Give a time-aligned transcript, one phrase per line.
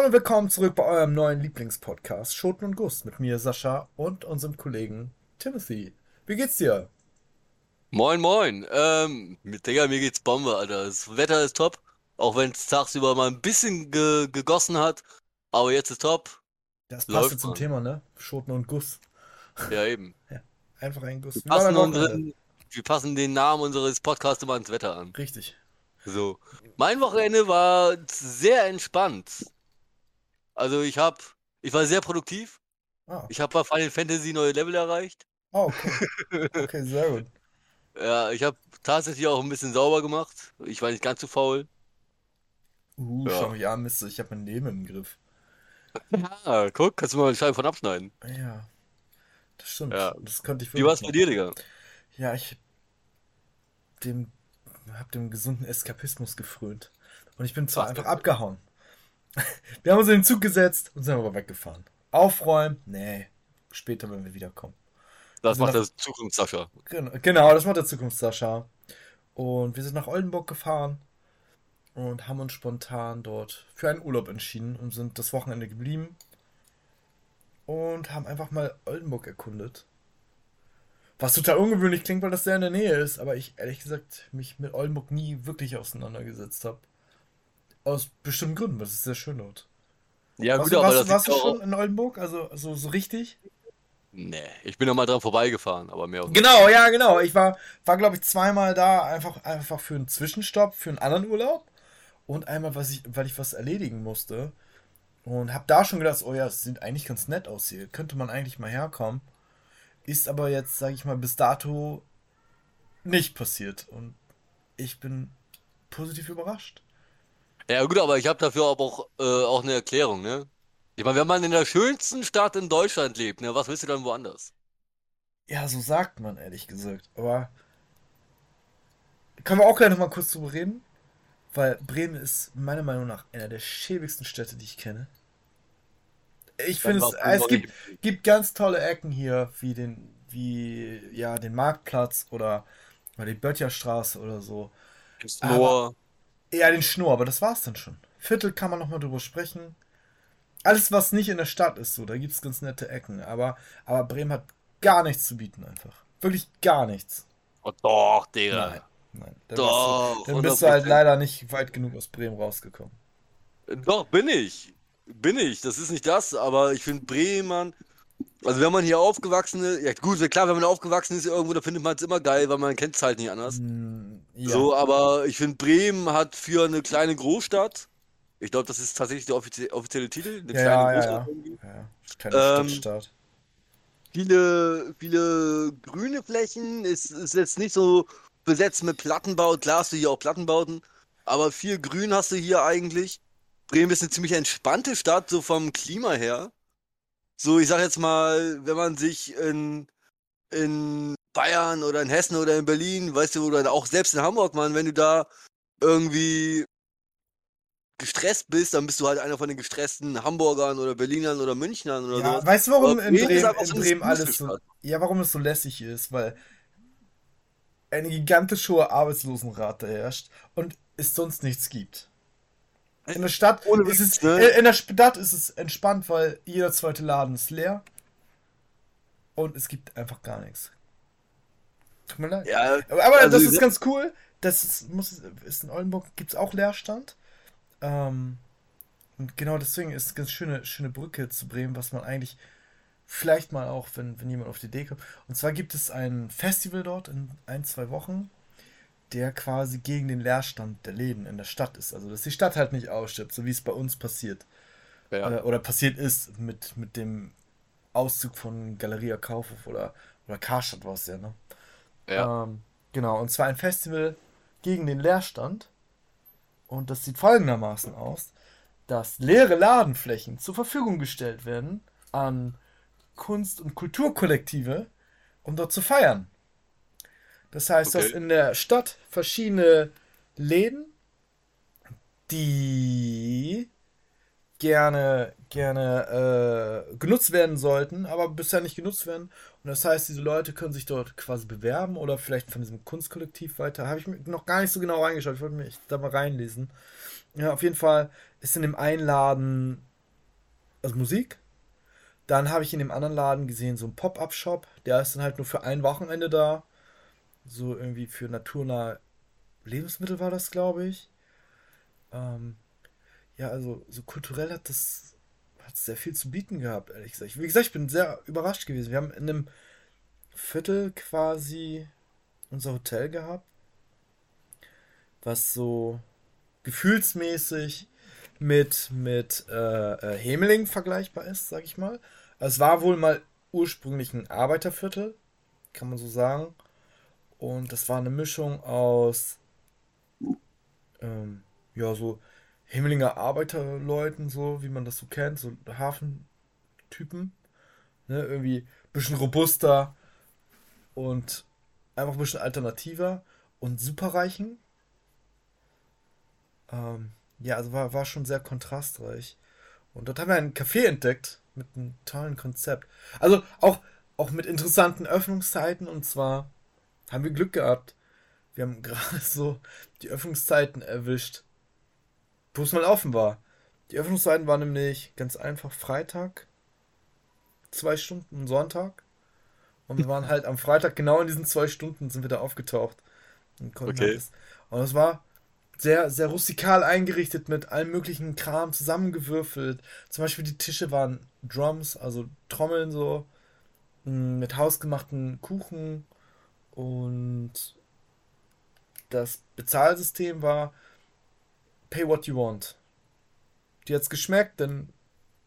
[0.00, 4.24] Moin und willkommen zurück bei eurem neuen Lieblingspodcast Schoten und Guss mit mir, Sascha und
[4.24, 5.92] unserem Kollegen Timothy.
[6.24, 6.88] Wie geht's dir?
[7.90, 8.66] Moin, moin.
[8.72, 10.86] Ähm, mit Digga, mir geht's Bombe, Alter.
[10.86, 11.78] Das Wetter ist top,
[12.16, 15.02] auch wenn es tagsüber mal ein bisschen ge gegossen hat,
[15.52, 16.30] aber jetzt ist top.
[16.88, 18.00] Das passt jetzt zum Thema, ne?
[18.16, 19.00] Schoten und Guss.
[19.70, 20.14] Ja, eben.
[20.30, 20.40] Ja,
[20.80, 21.34] einfach ein Guss.
[21.34, 22.32] Wir passen, unseren,
[22.70, 25.12] wir passen den Namen unseres Podcasts immer ans Wetter an.
[25.18, 25.58] Richtig.
[26.06, 26.38] So.
[26.78, 29.44] Mein Wochenende war sehr entspannt.
[30.60, 31.18] Also ich habe,
[31.62, 32.60] ich war sehr produktiv.
[33.06, 33.26] Ah.
[33.28, 35.26] Ich habe bei Final Fantasy neue Level erreicht.
[35.52, 35.90] Oh, okay.
[36.54, 37.26] Okay, sehr gut.
[37.96, 40.54] Ja, ich habe tatsächlich auch ein bisschen sauber gemacht.
[40.64, 41.68] Ich war nicht ganz so faul.
[42.96, 43.38] Uh, Ja.
[43.40, 45.18] schau mich an, Mist, ich habe mein Leben im Griff.
[46.44, 48.12] Ah, guck, kannst du mal eine Scheibe von abschneiden.
[48.26, 48.64] Ja,
[49.58, 49.94] das stimmt.
[49.94, 50.14] Ja.
[50.20, 51.52] Das könnte ich Wie war's bei dir, Digga?
[52.16, 52.58] Ja, ich
[54.04, 54.30] dem,
[54.92, 56.90] hab dem gesunden Eskapismus gefrönt.
[57.38, 58.58] Und ich bin zwar Ach, einfach abgehauen.
[59.82, 61.84] Wir haben uns in den Zug gesetzt und sind aber weggefahren.
[62.10, 62.82] Aufräumen?
[62.86, 63.28] Nee.
[63.70, 64.74] Später, wenn wir wiederkommen.
[65.42, 66.68] Das macht nach- das Zukunft, Sascha.
[66.86, 68.66] Genau, genau, das macht der Zukunft, Sascha.
[69.34, 70.98] Und wir sind nach Oldenburg gefahren
[71.94, 76.16] und haben uns spontan dort für einen Urlaub entschieden und sind das Wochenende geblieben
[77.66, 79.86] und haben einfach mal Oldenburg erkundet.
[81.20, 84.28] Was total ungewöhnlich klingt, weil das sehr in der Nähe ist, aber ich ehrlich gesagt
[84.32, 86.78] mich mit Oldenburg nie wirklich auseinandergesetzt habe.
[87.84, 89.66] Aus bestimmten Gründen, weil es ist sehr schön dort.
[90.38, 92.18] Ja, warst gut, du, aber warst, das warst du schon in Oldenburg?
[92.18, 93.38] Also so, so richtig?
[94.12, 96.36] Nee, ich bin noch mal dran vorbeigefahren, aber mehr auch nicht.
[96.36, 97.20] Genau, ja, genau.
[97.20, 101.28] Ich war, war glaube ich, zweimal da, einfach, einfach für einen Zwischenstopp, für einen anderen
[101.28, 101.64] Urlaub.
[102.26, 104.52] Und einmal, was ich, weil ich was erledigen musste.
[105.24, 107.86] Und hab da schon gedacht, oh ja, es sieht eigentlich ganz nett aus hier.
[107.86, 109.20] Könnte man eigentlich mal herkommen.
[110.04, 112.02] Ist aber jetzt, sage ich mal, bis dato
[113.04, 113.86] nicht passiert.
[113.90, 114.14] Und
[114.76, 115.30] ich bin
[115.90, 116.82] positiv überrascht.
[117.70, 120.48] Ja, gut, aber ich habe dafür aber auch, äh, auch eine Erklärung, ne?
[120.96, 123.86] Ich meine, wenn man in der schönsten Stadt in Deutschland lebt, ne, was willst du
[123.86, 124.52] dann woanders?
[125.48, 127.10] Ja, so sagt man, ehrlich gesagt.
[127.14, 127.50] Aber
[129.44, 130.82] können wir auch gleich noch mal kurz drüber reden?
[131.54, 135.08] Weil Bremen ist meiner Meinung nach einer der schäbigsten Städte, die ich kenne.
[136.66, 137.68] Ich finde es, Bremen es gibt,
[138.02, 142.66] gibt ganz tolle Ecken hier, wie den, wie, ja, den Marktplatz oder,
[143.16, 144.70] oder die Böttcherstraße oder so.
[145.26, 145.94] Snor.
[146.52, 147.96] Ja, den Schnur, aber das war's dann schon.
[148.18, 149.76] Viertel kann man noch mal drüber sprechen.
[150.62, 153.22] Alles, was nicht in der Stadt ist, so, da gibt's ganz nette Ecken.
[153.22, 153.56] Aber,
[153.86, 154.44] aber Bremen hat
[154.80, 156.04] gar nichts zu bieten einfach.
[156.20, 157.26] Wirklich gar nichts.
[157.62, 158.70] Oh, doch, Digga.
[158.70, 158.80] Nein,
[159.12, 159.36] nein.
[159.48, 160.88] Dann Doch, bist du, dann bist du halt 100%.
[160.88, 162.92] leider nicht weit genug aus Bremen rausgekommen.
[163.84, 164.74] Doch, bin ich.
[165.06, 165.60] Bin ich.
[165.60, 167.74] Das ist nicht das, aber ich finde Bremen,
[168.44, 171.60] also wenn man hier aufgewachsen ist, ja gut, klar, wenn man aufgewachsen ist irgendwo, da
[171.60, 173.56] findet man es immer geil, weil man kennt es halt nicht anders.
[173.58, 174.50] Hm, ja.
[174.50, 177.88] So, aber ich finde Bremen hat für eine kleine Großstadt,
[178.38, 181.26] ich glaube, das ist tatsächlich der offizie offizielle Titel, eine ja, kleine ja, Großstadt ja.
[181.28, 181.58] irgendwie.
[181.62, 181.88] ja.
[182.18, 183.12] Keine Ähm, Stadtstaat.
[184.12, 188.06] Viele, viele grüne Flächen, ist, ist jetzt nicht so
[188.44, 190.80] besetzt mit Plattenbau, klar hast du hier auch Plattenbauten,
[191.24, 193.20] aber viel Grün hast du hier eigentlich.
[193.68, 196.50] Bremen ist eine ziemlich entspannte Stadt, so vom Klima her.
[197.42, 199.86] So, ich sag jetzt mal, wenn man sich in,
[200.50, 204.54] in Bayern oder in Hessen oder in Berlin, weißt du, oder auch selbst in Hamburg,
[204.54, 205.26] Mann, wenn du da
[205.80, 206.66] irgendwie
[207.96, 212.04] gestresst bist, dann bist du halt einer von den gestressten Hamburgern oder Berlinern oder Münchnern
[212.04, 212.46] oder Ja, so.
[212.46, 215.80] weißt du, warum Aber in Bremen in Bremen alles so, ja, warum es so lässig
[215.80, 216.12] ist?
[216.12, 216.36] Weil
[217.90, 222.09] eine gigantisch hohe Arbeitslosenrate herrscht und es sonst nichts gibt.
[223.06, 224.38] In der Stadt Ohne ist es, ne?
[224.38, 227.82] äh, in der Stadt ist es entspannt, weil jeder zweite Laden ist leer
[229.34, 230.70] und es gibt einfach gar nichts.
[232.06, 232.46] Tut mir leid.
[232.46, 234.12] Ja, Aber, aber also das ist ganz cool.
[234.40, 237.16] Das ist, muss, ist in Oldenburg gibt es auch Leerstand.
[237.80, 238.38] Ähm,
[239.18, 242.36] und genau deswegen ist es eine ganz schöne, schöne Brücke zu Bremen, was man eigentlich
[243.06, 245.00] vielleicht mal auch, wenn, wenn jemand auf die Idee kommt.
[245.28, 248.30] Und zwar gibt es ein Festival dort in ein, zwei Wochen,
[249.12, 251.94] der quasi gegen den Leerstand der Läden in der Stadt ist.
[251.94, 254.46] Also, dass die Stadt halt nicht ausstirbt, so wie es bei uns passiert.
[255.10, 255.38] ja.
[255.38, 257.32] Äh, oder passiert ist mit, mit dem
[257.92, 259.94] Auszug von Galeria Kaufhof oder,
[260.28, 261.34] oder Karstadt war es ja, ne?
[262.08, 262.44] ja.
[262.44, 262.62] Ähm,
[262.92, 264.16] genau, und zwar ein Festival
[264.62, 265.68] gegen den Leerstand.
[266.68, 268.32] Und das sieht folgendermaßen aus,
[268.86, 272.54] dass leere Ladenflächen zur Verfügung gestellt werden an
[273.16, 274.86] Kunst- und Kulturkollektive,
[275.42, 276.28] um dort zu feiern.
[277.50, 278.04] Das heißt, Okay.
[278.04, 279.92] hast in der Stadt verschiedene
[280.36, 280.86] Läden,
[282.30, 283.70] die
[284.58, 289.24] gerne, gerne äh, genutzt werden sollten, aber bisher nicht genutzt werden.
[289.64, 293.58] Und das heißt, diese Leute können sich dort quasi bewerben oder vielleicht von diesem Kunstkollektiv
[293.58, 293.88] weiter.
[293.88, 295.36] Habe ich mir noch gar nicht so genau reingeschaut.
[295.36, 296.70] Ich wollte mich da mal reinlesen.
[297.34, 298.10] Ja, auf jeden Fall
[298.40, 299.82] ist in dem einen Laden
[300.82, 301.38] also Musik.
[302.26, 304.66] Dann habe ich in dem anderen Laden gesehen, so ein Pop-Up-Shop.
[304.86, 306.64] Der ist dann halt nur für ein Wochenende da.
[307.50, 309.00] So irgendwie für naturnahe
[309.64, 311.10] Lebensmittel war das, glaube ich.
[312.12, 312.56] Ähm,
[313.36, 315.16] ja, also so kulturell hat das
[315.64, 317.36] hat sehr viel zu bieten gehabt, ehrlich gesagt.
[317.36, 318.90] Wie gesagt, ich bin sehr überrascht gewesen.
[318.90, 319.48] Wir haben in einem
[320.32, 321.88] Viertel quasi
[322.50, 323.44] unser Hotel gehabt,
[325.22, 325.98] was so
[326.62, 327.88] gefühlsmäßig
[328.38, 331.98] mit, mit äh, äh, Hemeling vergleichbar ist, sag ich mal.
[332.38, 333.20] Also es war wohl mal
[333.50, 335.16] ursprünglich ein Arbeiterviertel,
[335.72, 336.54] kann man so sagen.
[337.40, 339.38] Und das war eine Mischung aus,
[341.00, 341.42] ähm,
[341.74, 342.20] ja, so
[342.66, 347.32] Hemelinger Arbeiterleuten, so wie man das so kennt, so Hafentypen.
[348.08, 349.96] Ne, irgendwie ein bisschen robuster
[350.94, 351.46] und
[351.96, 353.24] einfach ein bisschen alternativer
[353.58, 354.58] und superreichen.
[356.70, 359.38] Ähm, ja, also war, war schon sehr kontrastreich.
[359.94, 362.86] Und dort haben wir einen Café entdeckt mit einem tollen Konzept.
[363.18, 363.80] Also auch,
[364.18, 366.50] auch mit interessanten Öffnungszeiten und zwar
[367.10, 367.94] haben wir Glück gehabt.
[368.54, 369.60] Wir haben gerade so
[370.02, 371.44] die Öffnungszeiten erwischt,
[372.54, 373.42] wo es mal offen war.
[373.90, 376.46] Die Öffnungszeiten waren nämlich ganz einfach Freitag,
[377.70, 379.02] zwei Stunden, Sonntag.
[379.88, 382.96] Und wir waren halt am Freitag genau in diesen zwei Stunden sind wir da aufgetaucht.
[383.58, 384.14] Und konnten okay.
[384.14, 384.30] das,
[384.70, 385.24] und es war
[385.76, 389.82] sehr, sehr rustikal eingerichtet mit allem möglichen Kram zusammengewürfelt.
[390.08, 393.26] Zum Beispiel die Tische waren Drums, also Trommeln so,
[394.04, 396.06] mm, mit hausgemachten Kuchen
[396.72, 397.74] und
[399.08, 400.72] das Bezahlsystem war
[401.90, 402.76] Pay what you want.
[403.88, 404.92] Dir hat's geschmeckt, dann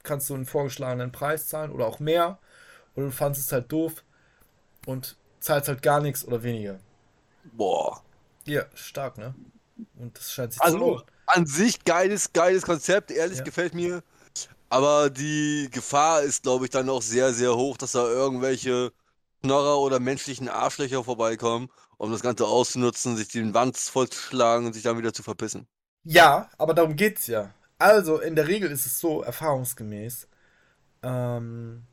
[0.04, 2.40] kannst du einen vorgeschlagenen Preis zahlen oder auch mehr.
[2.96, 4.04] Oder du fandest es halt doof
[4.86, 6.80] und zahlst halt gar nichts oder weniger.
[7.54, 8.04] Boah.
[8.46, 9.34] Ja, stark, ne?
[9.98, 11.04] Und das scheint sich also, zu lohnen.
[11.25, 13.44] An sich geiles, geiles Konzept, ehrlich ja.
[13.46, 14.04] gefällt mir.
[14.70, 18.92] Aber die Gefahr ist, glaube ich, dann auch sehr, sehr hoch, dass da irgendwelche
[19.44, 24.84] Knorrer oder menschlichen Arschlöcher vorbeikommen, um das Ganze auszunutzen, sich den Wanz vollzuschlagen und sich
[24.84, 25.68] dann wieder zu verpissen.
[26.04, 27.54] Ja, aber darum geht's ja.
[27.78, 30.28] Also, in der Regel ist es so, erfahrungsgemäß,
[31.01, 31.84] ähm,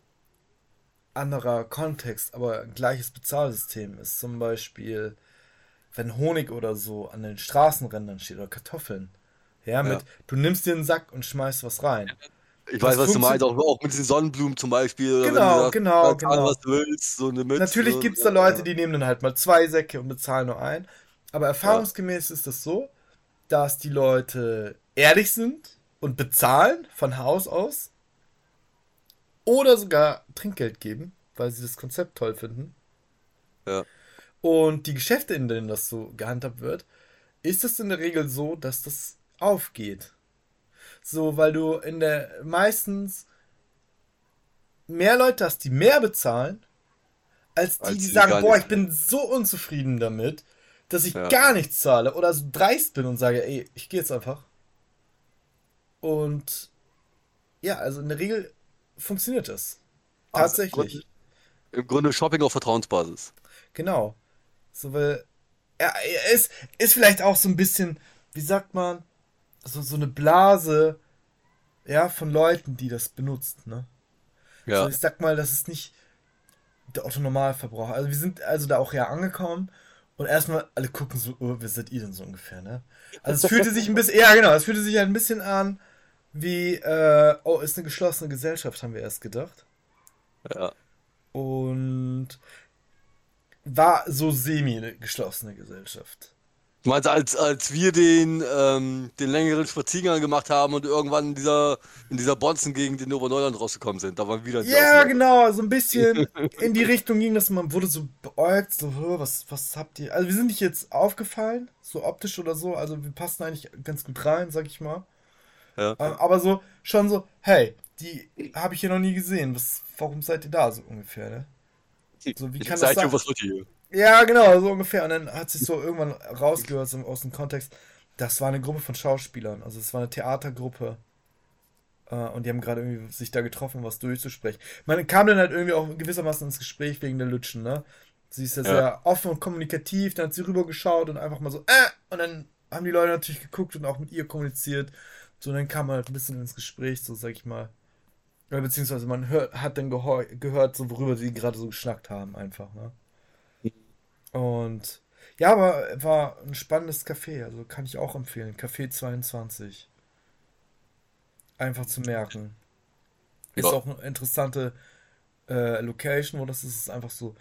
[1.15, 5.17] anderer Kontext, aber gleiches Bezahlsystem ist zum Beispiel
[5.95, 9.11] wenn Honig oder so an den Straßenrändern steht oder Kartoffeln.
[9.65, 10.07] Ja, mit, ja.
[10.27, 12.13] du nimmst dir einen Sack und schmeißt was rein.
[12.71, 15.23] Ich weiß, was du meinst, auch, auch mit diesen Sonnenblumen zum Beispiel.
[15.23, 16.45] Genau, sagst, genau, genau.
[16.45, 19.23] Was du willst, so eine Mütze, Natürlich gibt es da Leute, die nehmen dann halt
[19.23, 20.87] mal zwei Säcke und bezahlen nur ein.
[21.33, 22.35] Aber erfahrungsgemäß ja.
[22.35, 22.89] ist das so,
[23.49, 27.91] dass die Leute ehrlich sind und bezahlen von Haus aus
[29.45, 32.75] oder sogar Trinkgeld geben, weil sie das Konzept toll finden.
[33.67, 33.85] Ja.
[34.41, 36.87] Und die Geschäfte, in denen das so gehandhabt wird,
[37.43, 40.13] ist es in der Regel so, dass das aufgeht.
[41.03, 43.27] So, weil du in der meistens
[44.87, 46.65] mehr Leute hast, die mehr bezahlen,
[47.55, 50.45] als die, als die, die sagen, boah, ich bin so unzufrieden damit,
[50.89, 51.29] dass ich ja.
[51.29, 54.45] gar nichts zahle oder so dreist bin und sage, ey, ich gehe jetzt einfach.
[56.01, 56.71] Und
[57.61, 58.53] ja, also in der Regel
[58.97, 59.81] funktioniert das.
[60.33, 60.95] Also Tatsächlich.
[60.95, 61.07] Also
[61.73, 63.33] Im Grunde Shopping auf Vertrauensbasis.
[63.73, 64.15] Genau.
[64.73, 65.25] So, weil
[65.79, 67.99] er, er ist, ist vielleicht auch so ein bisschen,
[68.33, 69.03] wie sagt man,
[69.65, 70.99] so, so eine Blase,
[71.85, 73.85] ja, von Leuten, die das benutzt, ne?
[74.67, 74.79] Ja.
[74.79, 75.95] Also ich sag mal, das ist nicht
[76.95, 77.95] der Otto-Normalverbraucher.
[77.95, 79.71] Also wir sind also da auch ja angekommen
[80.17, 82.83] und erstmal alle gucken so, oh, wer seid ihr denn so ungefähr, ne?
[83.23, 85.81] Also es fühlte sich ein bisschen, ja genau, es fühlte sich ein bisschen an
[86.33, 89.67] wie, äh, oh, ist eine geschlossene Gesellschaft, haben wir erst gedacht.
[90.55, 90.73] Ja.
[91.33, 92.29] Und
[93.65, 96.35] war so semi-geschlossene Gesellschaft.
[96.83, 101.35] Du meinst, als, als wir den, ähm, den längeren Spaziergang gemacht haben und irgendwann in
[101.35, 105.61] dieser, in dieser Bonzen-Gegend in Oberneuland rausgekommen sind, da waren wieder die Ja, genau, so
[105.61, 106.27] ein bisschen
[106.61, 110.27] in die Richtung ging das, man wurde so beäugt, so, was, was habt ihr, also
[110.27, 114.25] wir sind nicht jetzt aufgefallen, so optisch oder so, also wir passen eigentlich ganz gut
[114.25, 115.05] rein, sag ich mal.
[115.77, 115.91] Ja.
[115.99, 120.23] Ähm, aber so, schon so, hey, die habe ich hier noch nie gesehen, was, warum
[120.23, 121.47] seid ihr da so ungefähr, ne?
[122.37, 123.13] So, wie kann das sein?
[123.13, 123.67] Was hier?
[123.91, 125.05] Ja, genau, so ungefähr.
[125.05, 127.75] Und dann hat sich so irgendwann rausgehört aus dem Kontext,
[128.17, 129.63] das war eine Gruppe von Schauspielern.
[129.63, 130.97] Also es war eine Theatergruppe.
[132.11, 134.61] Äh, und die haben gerade irgendwie sich da getroffen, was durchzusprechen.
[134.87, 137.85] Man kam dann halt irgendwie auch gewissermaßen ins Gespräch wegen der Lütschen, ne?
[138.31, 138.71] Sie ist ja, ja.
[138.71, 142.49] sehr offen und kommunikativ, dann hat sie rübergeschaut und einfach mal so, äh, und dann
[142.71, 144.93] haben die Leute natürlich geguckt und auch mit ihr kommuniziert.
[145.41, 147.71] So, und dann kam man halt ein bisschen ins Gespräch, so sag ich mal.
[148.51, 152.73] Oder beziehungsweise man hört, hat dann gehört, so worüber sie gerade so geschnackt haben, einfach,
[152.75, 152.93] ne?
[154.33, 155.01] Und
[155.39, 158.57] ja, aber war ein spannendes Café, also kann ich auch empfehlen.
[158.57, 159.89] Café 22.
[161.59, 162.55] einfach zu merken.
[163.55, 163.71] Ist Ja.
[163.73, 164.73] auch eine interessante
[165.49, 167.35] äh, Location, wo das ist, ist einfach so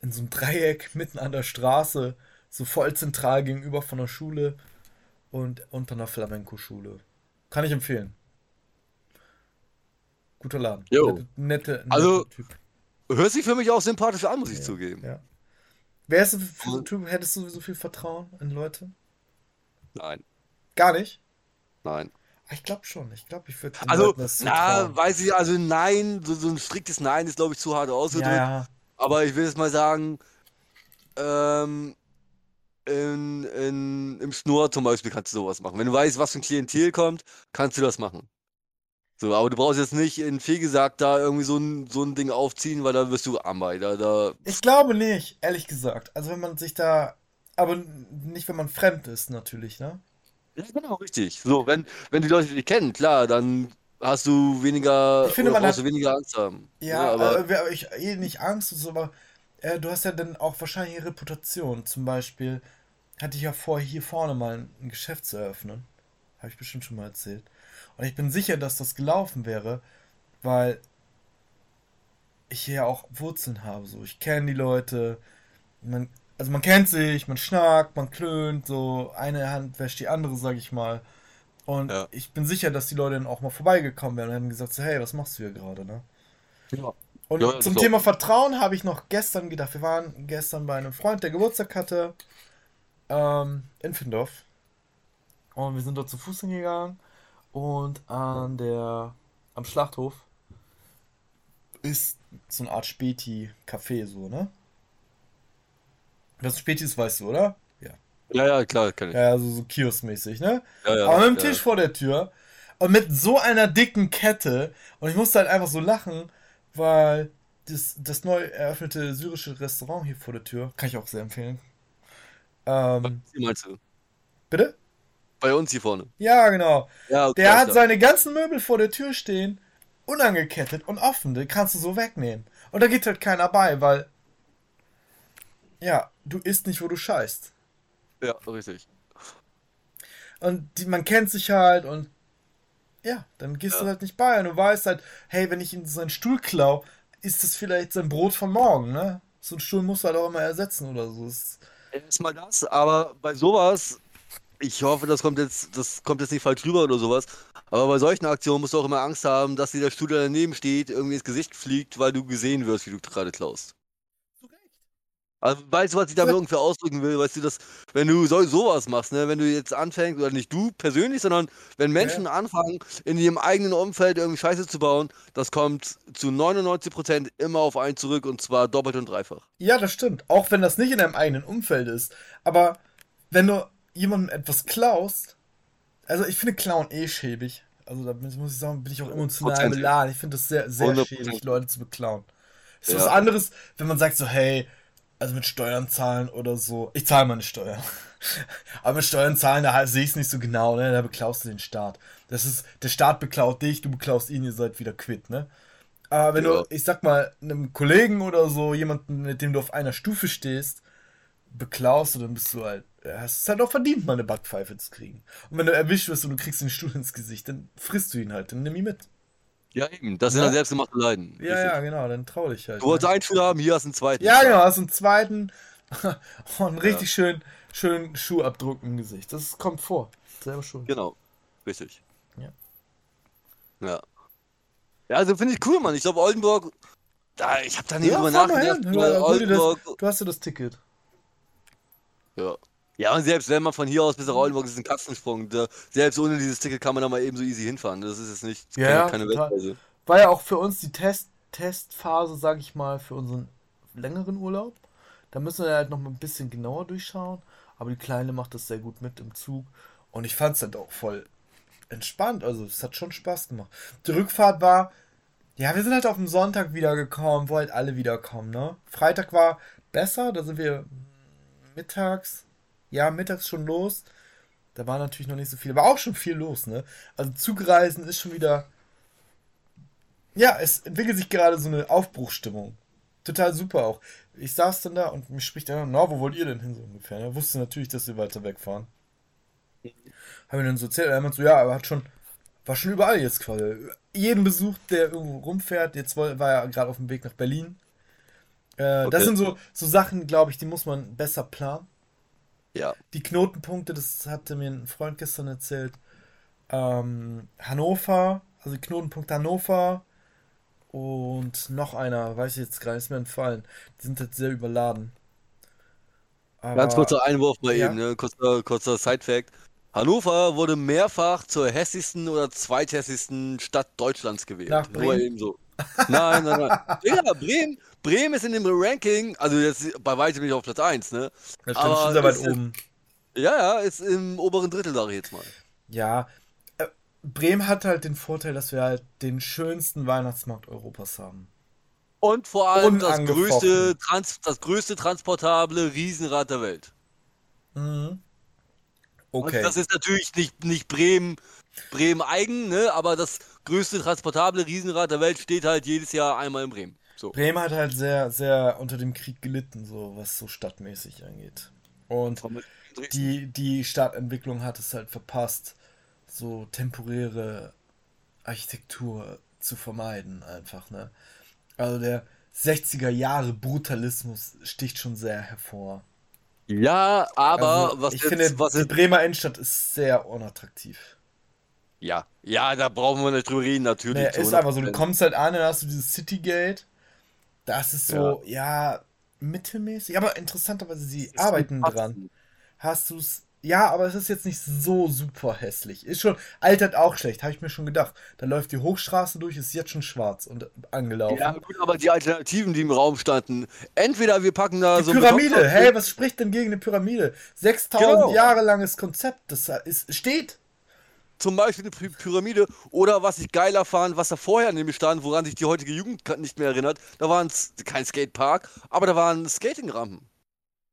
[0.00, 2.14] in so einem Dreieck mitten an der Straße,
[2.50, 4.56] so voll zentral gegenüber von der Schule
[5.32, 7.00] und unter einer Flamenco-Schule.
[7.50, 8.14] Kann ich empfehlen.
[10.38, 10.84] Guter Laden.
[10.90, 11.06] Jo.
[11.12, 12.46] Nette, nette, nette Also- Typ.
[13.10, 15.02] Hört sich für mich auch sympathisch an, muss ich Ja, zugeben.
[15.04, 15.20] Ja.
[16.08, 18.90] Wärst du für so einen Typ, hättest du so viel Vertrauen in Leute?
[19.94, 20.24] Nein,
[20.76, 21.20] Gar nicht?
[21.84, 22.10] nein.
[22.48, 23.10] Ah, Ich glaube schon.
[23.12, 27.26] Ich glaube, ich würde Also, na, weiß ich, also nein, so, so ein striktes Nein
[27.26, 28.36] ist, glaube ich, zu hart ausgedrückt.
[28.36, 28.66] Ja.
[28.96, 30.18] Aber ich will jetzt mal sagen,
[31.16, 31.96] ähm,
[32.86, 35.78] in, in, im Schnur zum Beispiel kannst du sowas machen.
[35.78, 38.28] Wenn du weißt, was für ein Klientel kommt, kannst du das machen.
[39.18, 42.30] So, aber du brauchst jetzt nicht in Fehlgesagt da irgendwie so ein, so ein Ding
[42.30, 43.78] aufziehen, weil da wirst du Amei.
[43.78, 46.14] Da, da, Ich glaube nicht, ehrlich gesagt.
[46.16, 47.16] Also wenn man sich da,
[47.56, 50.00] aber nicht, wenn man fremd ist, natürlich, ne?
[50.54, 51.40] ja, genau, richtig.
[51.40, 55.64] So, wenn, wenn die Leute dich kennen, klar, dann hast du weniger, Ich finde, man
[55.66, 56.68] hat- weniger Angst haben.
[56.80, 59.12] Ja, aber aber äh, ich eh nicht Angst und so, aber
[59.62, 61.86] äh, du hast ja dann auch wahrscheinlich eine Reputation.
[61.86, 62.60] Zum Beispiel
[63.20, 65.86] hatte ich ja vor, hier vorne mal ein, ein Geschäft zu eröffnen.
[66.38, 67.44] Habe ich bestimmt schon mal erzählt.
[67.98, 69.80] Und ich bin sicher, dass das gelaufen wäre,
[70.42, 70.80] weil
[72.48, 73.86] ich hier ja auch Wurzeln habe.
[73.86, 75.18] So, ich kenne die Leute.
[75.82, 80.36] Man, also man kennt sich, man schnackt, man klönt, so eine Hand wäscht die andere,
[80.36, 81.02] sag ich mal.
[81.66, 82.08] Und Ja.
[82.10, 84.82] ich bin sicher, dass die Leute dann auch mal vorbeigekommen wären und hätten gesagt, so,
[84.84, 86.02] hey, was machst du hier gerade, ne?
[86.72, 86.92] ja.
[87.28, 87.76] Und Ja, zum auch.
[87.76, 89.74] Thema Vertrauen habe ich noch gestern gedacht.
[89.74, 92.14] Wir waren gestern bei einem Freund, der Geburtstag hatte,
[93.08, 94.44] ähm, in Findorf.
[95.54, 96.98] Und wir sind dort zu Fuß hingegangen.
[97.56, 99.14] Und an der,
[99.54, 100.12] am Schlachthof
[101.80, 104.48] ist so eine Art Späti-Café, so, ne?
[106.42, 107.56] Was Späti ist, weißt du, oder?
[107.80, 107.92] Ja.
[108.34, 109.14] Ja, ja, klar, kann ich.
[109.14, 110.60] Ja, also so kioskmäßig, ne?
[110.84, 111.50] Ja, ja, Aber mit dem ja.
[111.50, 112.30] Tisch vor der Tür
[112.76, 114.74] und mit so einer dicken Kette.
[115.00, 116.30] Und ich musste halt einfach so lachen,
[116.74, 117.30] weil
[117.64, 121.58] das, das neu eröffnete syrische Restaurant hier vor der Tür, kann ich auch sehr empfehlen.
[122.66, 123.78] Ähm, Wie meinst du?
[124.50, 124.76] bitte?
[125.40, 126.06] Bei uns hier vorne.
[126.18, 126.88] Ja, genau.
[127.08, 129.60] Ja, okay, Der hat seine ganzen Möbel vor der Tür stehen,
[130.06, 131.34] unangekettet und offen.
[131.34, 132.46] Die kannst du so wegnehmen.
[132.72, 134.08] Und da geht halt keiner bei, weil.
[135.80, 137.52] Ja, du isst nicht, wo du scheißt.
[138.22, 138.88] Ja, richtig.
[140.40, 142.10] Und die, man kennt sich halt und
[143.04, 143.82] ja, dann gehst Ja.
[143.82, 146.84] du halt nicht bei und du weißt halt, hey, wenn ich in seinen Stuhl klau,
[147.22, 149.20] ist das vielleicht sein Brot von morgen, ne?
[149.40, 151.30] So einen Stuhl musst du halt auch immer ersetzen oder so.
[151.92, 154.00] Erstmal das, aber bei sowas,
[154.60, 157.26] ich hoffe, das kommt jetzt, das kommt jetzt nicht falsch rüber oder sowas,
[157.70, 160.22] aber bei solchen Aktionen musst du auch immer Angst haben, dass dir der Stuhl, der
[160.24, 163.74] daneben steht, irgendwie ins Gesicht fliegt, weil du gesehen wirst, wie du gerade klaust.
[165.40, 166.38] Also, weißt du, was ich damit Ja.
[166.38, 167.18] ungefähr ausdrücken will?
[167.18, 167.58] Weißt du, dass,
[167.92, 171.48] wenn du so, sowas machst, ne, wenn du jetzt anfängst, oder nicht du persönlich, sondern
[171.76, 177.28] wenn Menschen anfangen, in ihrem eigenen Umfeld irgendwie Scheiße zu bauen, das kommt zu 99%
[177.38, 179.46] immer auf einen zurück und zwar doppelt und dreifach.
[179.58, 180.24] Ja, das stimmt.
[180.28, 182.14] Auch wenn das nicht in deinem eigenen Umfeld ist.
[182.44, 182.78] Aber
[183.30, 185.36] wenn du jemandem etwas klaust,
[186.06, 187.64] also ich finde Klauen eh schäbig.
[187.86, 190.12] Also da muss ich sagen, bin ich auch emotional beladen.
[190.12, 190.96] Ich finde das sehr, sehr 100%.
[190.96, 192.24] schäbig, Leute zu beklauen.
[192.82, 192.98] Ist Ja.
[192.98, 194.68] was anderes, wenn man sagt so, hey,
[195.18, 196.90] also mit Steuern zahlen oder so.
[196.94, 197.82] Ich zahle meine Steuern.
[198.82, 200.92] Aber mit Steuern zahlen, da sehe ich es nicht so genau, ne?
[200.92, 201.98] Da beklaust du den Staat.
[202.28, 205.46] Das ist, der Staat beklaut dich, du beklaust ihn, ihr seid wieder quitt, ne?
[206.10, 206.62] Aber wenn Ja.
[206.62, 210.28] du, ich sag mal, einem Kollegen oder so, jemanden, mit dem du auf einer Stufe
[210.28, 210.82] stehst,
[211.52, 212.84] beklaust, dann bist du halt,
[213.18, 215.22] hast es halt auch verdient, mal eine Backpfeife zu kriegen.
[215.50, 218.18] Und wenn du erwischt wirst und du kriegst den Stuhl ins Gesicht, dann frisst du
[218.18, 219.08] ihn halt, dann nimm ihn mit.
[219.72, 220.16] Ja, eben.
[220.18, 220.46] Das sind Ja.
[220.46, 221.38] dann selbstgemachte Leiden.
[221.42, 222.80] Ja, ja, genau, dann trau dich halt.
[222.82, 223.12] Du wolltest ne?
[223.12, 224.24] einen Schuh haben, hier hast du einen zweiten.
[224.24, 225.52] Ja, genau, hast einen zweiten
[226.58, 229.32] und einen richtig schön, schön Schuhabdruck im Gesicht.
[229.32, 230.10] Das kommt vor.
[230.42, 230.86] Selber schon.
[230.86, 231.14] Genau.
[231.66, 232.00] Richtig.
[232.38, 232.48] Ja.
[233.80, 234.00] Ja.
[235.08, 235.94] Ja, also finde ich cool, Mann.
[235.94, 236.72] Ich glaube, Oldenburg,
[237.36, 238.78] da, ich habe da nie Ja, drüber nachgedacht.
[238.84, 240.78] das- Oldenburg, Du hast ja das Ticket.
[242.36, 242.56] ja.
[242.98, 245.48] Ja, und selbst wenn man von hier aus bis nach Oldenburg ist, ist ein Katzensprung.
[245.50, 248.00] Da, selbst ohne dieses Ticket kann man da mal eben so easy hinfahren.
[248.00, 249.28] Das ist jetzt nicht Ja, keine, ja, keine.
[249.28, 249.76] Weltreise.
[250.06, 253.48] War ja auch für uns die Test Testphase, sag ich mal, für unseren
[253.94, 254.74] längeren Urlaub.
[255.30, 257.42] Da müssen wir halt noch mal ein bisschen genauer durchschauen.
[257.78, 259.64] Aber die Kleine macht das sehr gut mit im Zug.
[260.10, 261.26] Und ich fand es halt auch voll
[261.88, 262.44] entspannt.
[262.44, 263.70] Also es hat schon Spaß gemacht.
[264.06, 264.92] Die Rückfahrt war,
[265.56, 268.76] ja, wir sind halt auf dem Sonntag wiedergekommen, wo halt alle wiederkommen, ne?
[268.86, 269.58] Freitag war
[269.92, 270.86] besser, da sind wir
[271.76, 272.45] mittags,
[272.90, 274.04] ja, mittags schon los.
[274.74, 276.84] Da war natürlich noch nicht so viel, aber auch schon viel los, ne?
[277.16, 278.68] Also Zugreisen ist schon wieder.
[280.34, 282.76] Ja, es entwickelt sich gerade so eine Aufbruchsstimmung.
[283.24, 284.00] Total super auch.
[284.36, 286.82] Ich saß dann da und mich spricht einer, na, wo wollt ihr denn hin so
[286.82, 287.18] ungefähr?
[287.18, 288.86] Er wusste natürlich, dass wir weiter wegfahren.
[290.48, 292.02] Haben wir dann so erzählt, er meinte so, ja, er hat schon
[292.66, 293.76] war schon überall jetzt quasi.
[294.14, 297.76] Jeden Besuch, der irgendwo rumfährt, jetzt war war er gerade auf dem Weg nach Berlin.
[298.76, 299.26] Äh, Das Okay.
[299.26, 301.86] sind so, so Sachen, glaube ich, die muss man besser planen.
[302.76, 302.94] Ja.
[303.14, 305.92] Die Knotenpunkte, das hatte mir ein Freund gestern erzählt.
[306.70, 310.04] Ähm, Hannover, also Knotenpunkt Hannover
[310.88, 313.64] und noch einer, weiß ich jetzt gar nicht, ist mir entfallen.
[314.02, 315.12] Die sind halt sehr überladen.
[316.60, 317.86] Aber Ganz kurzer Einwurf mal Ja.
[317.86, 318.16] eben, ne?
[318.16, 319.50] kurzer, kurzer Side-Fact.
[319.92, 324.70] Hannover wurde mehrfach zur hässlichsten oder zweithässlichsten Stadt Deutschlands gewählt.
[324.70, 325.20] Nach Nur Bremen?
[325.20, 325.58] eben so.
[326.08, 326.78] Nein, nein, nein.
[327.02, 331.10] Ja, Bremen, Bremen ist in dem Ranking, also jetzt bei weitem nicht auf Platz 1,
[331.10, 331.32] ne?
[331.64, 332.72] da stand aber schon sehr weit oben.
[333.36, 335.42] Ja, ja, ist im oberen Drittel, sage ich jetzt mal.
[335.88, 336.28] Ja,
[336.78, 336.86] äh,
[337.24, 341.48] Bremen hat halt den Vorteil, dass wir halt den schönsten Weihnachtsmarkt Europas haben.
[342.20, 346.92] Und vor allem das größte, Trans das größte transportable Riesenrad der Welt.
[347.74, 348.20] Mhm.
[349.32, 349.62] Und Okay.
[349.62, 351.36] das ist natürlich nicht, nicht Bremen,
[351.90, 352.92] Bremen eigen, ne?
[352.92, 356.98] aber das größte transportable Riesenrad der Welt steht halt jedes Jahr einmal in Bremen.
[357.16, 357.30] So.
[357.32, 361.72] Bremen hat halt sehr, sehr unter dem Krieg gelitten, so was so stadtmäßig angeht.
[362.08, 362.42] Und
[363.12, 365.74] die, die Stadtentwicklung hat es halt verpasst,
[366.26, 367.72] so temporäre
[368.44, 371.10] Architektur zu vermeiden, einfach, ne?
[371.76, 376.04] Also der 60er Jahre Brutalismus sticht schon sehr hervor.
[376.68, 381.16] Ja, aber also, was ich jetzt, finde, was die jetzt, Bremer Innenstadt ist sehr unattraktiv.
[382.00, 384.22] ja, ja, da brauchen wir nicht drüber reden, natürlich.
[384.22, 384.92] Nee, zu ist einfach so, du 100%.
[384.92, 386.84] kommst halt an, dann hast du dieses Citygate.
[387.66, 389.02] Das ist so, ja,
[389.40, 392.30] mittelmäßig, aber interessanterweise, sie Das ist arbeiten dran.
[392.78, 393.42] Hast du's?
[393.62, 396.06] Ja, aber es ist jetzt nicht so super hässlich.
[396.06, 398.14] Ist schon, altert auch schlecht, habe ich mir schon gedacht.
[398.36, 401.38] Da läuft die Hochstraße durch, ist jetzt schon schwarz und angelaufen.
[401.38, 405.12] Ja, gut, aber die Alternativen, die im Raum standen, entweder wir packen da die so
[405.12, 407.34] Pyramide, hey, was spricht denn gegen eine Pyramide?
[407.56, 408.32] 6000 Genau.
[408.32, 410.58] Jahre langes Konzept, das ist, steht.
[411.38, 415.22] Zum Beispiel eine Py- Pyramide oder was ich geiler fand, was da vorher nämlich stand,
[415.22, 417.50] woran sich die heutige Jugend nicht mehr erinnert, da war ein,
[417.84, 420.28] kein Skatepark, aber da waren Skatingrampen.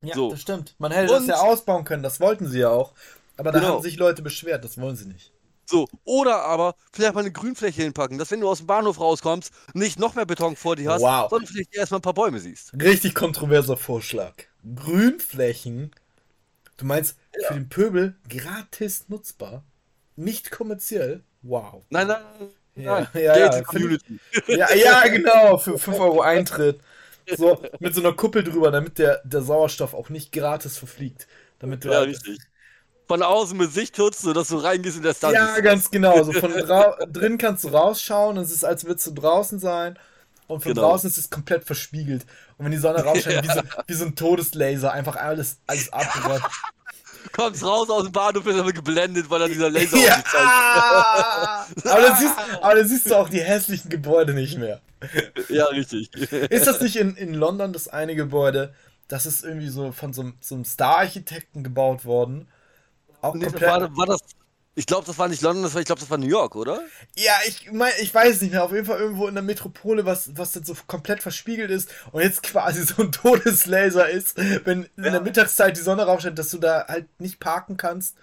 [0.02, 0.32] Ja, So.
[0.32, 0.76] das stimmt.
[0.80, 2.94] Man hätte das Und- ja ausbauen können, das wollten sie ja auch.
[3.38, 3.76] Aber da Genau.
[3.76, 5.32] haben sich Leute beschwert, das wollen sie nicht.
[5.66, 9.52] So, oder aber vielleicht mal eine Grünfläche hinpacken, dass wenn du aus dem Bahnhof rauskommst,
[9.74, 11.30] nicht noch mehr Beton vor dir hast, Wow.
[11.30, 12.74] sondern vielleicht erstmal ein paar Bäume siehst.
[12.74, 14.34] Richtig kontroverser Vorschlag.
[14.76, 15.92] Grünflächen,
[16.78, 19.64] du meinst für den Pöbel gratis nutzbar,
[20.16, 21.24] nicht kommerziell?
[21.42, 21.84] Wow.
[21.90, 22.22] Nein, nein,
[22.76, 23.24] Ja, nein.
[23.24, 24.20] ja, ja, Community.
[24.48, 26.80] Ja, ja, genau, für 5 Euro Eintritt.
[27.38, 31.28] So, mit so einer Kuppel drüber, damit der, der Sauerstoff auch nicht gratis verfliegt.
[31.60, 32.40] Damit du Ja, halt- richtig.
[33.08, 35.34] Von außen mit Sichtschutz, sodass du reingehst in der Stand.
[35.34, 36.24] Ja, ganz genau.
[36.24, 36.52] So von
[37.12, 40.00] drin kannst du rausschauen und es ist, als würdest du draußen sein.
[40.48, 40.88] Und von Genau.
[40.90, 42.26] draußen ist es komplett verspiegelt.
[42.58, 46.44] Und wenn die Sonne rausscheint, wie, so, wie so ein Todeslaser, einfach alles, alles abbrennt.
[47.32, 50.16] Kommst raus aus dem Bahnhof, bist aber geblendet, weil da dieser Laser ja!
[50.16, 51.86] auf dich zeigt.
[51.94, 54.82] aber, dann siehst, aber dann siehst du auch die hässlichen Gebäude nicht mehr.
[55.50, 56.14] Ja, richtig.
[56.50, 58.74] Ist das nicht in, in London das eine Gebäude,
[59.08, 62.48] das ist irgendwie so von so, einem- so einem Star-Architekten gebaut worden?
[63.22, 63.70] Auch Nee, komplett.
[63.70, 64.22] war, war das.
[64.76, 66.82] Ich glaube, das war nicht London, das war, ich glaube, das war New York, oder?
[67.16, 68.64] Ja, ich mein, ich weiß nicht mehr.
[68.64, 72.24] Auf jeden Fall irgendwo in der Metropole, was, was dann so komplett verspiegelt ist und
[72.24, 76.58] jetzt quasi so ein Todeslaser ist, wenn in der Mittagszeit die Sonne raufscheint, dass du
[76.58, 78.16] da halt nicht parken kannst.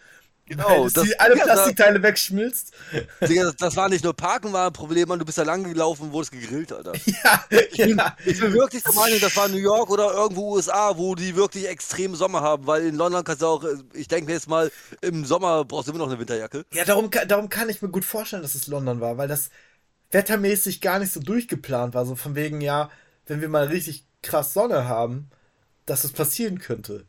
[0.51, 2.73] Genau, weil das das- die, alle ja, Plastikteile wegschmilzt.
[3.23, 5.63] Digga, das, das war nicht nur Parken war ein Problem, Mann, du bist da lang
[5.63, 6.93] gelaufen und wurdest gegrillt, Alter.
[7.07, 8.17] Ja, ja.
[8.25, 11.69] Ich bin wirklich der Meinung, das war New York oder irgendwo USA, wo die wirklich
[11.69, 15.65] extrem Sommer haben, weil in London kannst du auch, ich denke jetzt mal, im Sommer
[15.65, 16.65] brauchst du immer noch eine Winterjacke.
[16.73, 19.51] Ja, darum, darum kann ich mir gut vorstellen, dass es London war, weil das
[20.11, 22.05] wettermäßig gar nicht so durchgeplant war.
[22.07, 22.91] So von wegen, ja,
[23.27, 25.31] wenn wir mal richtig krass Sonne haben,
[25.87, 27.07] dass es passieren könnte.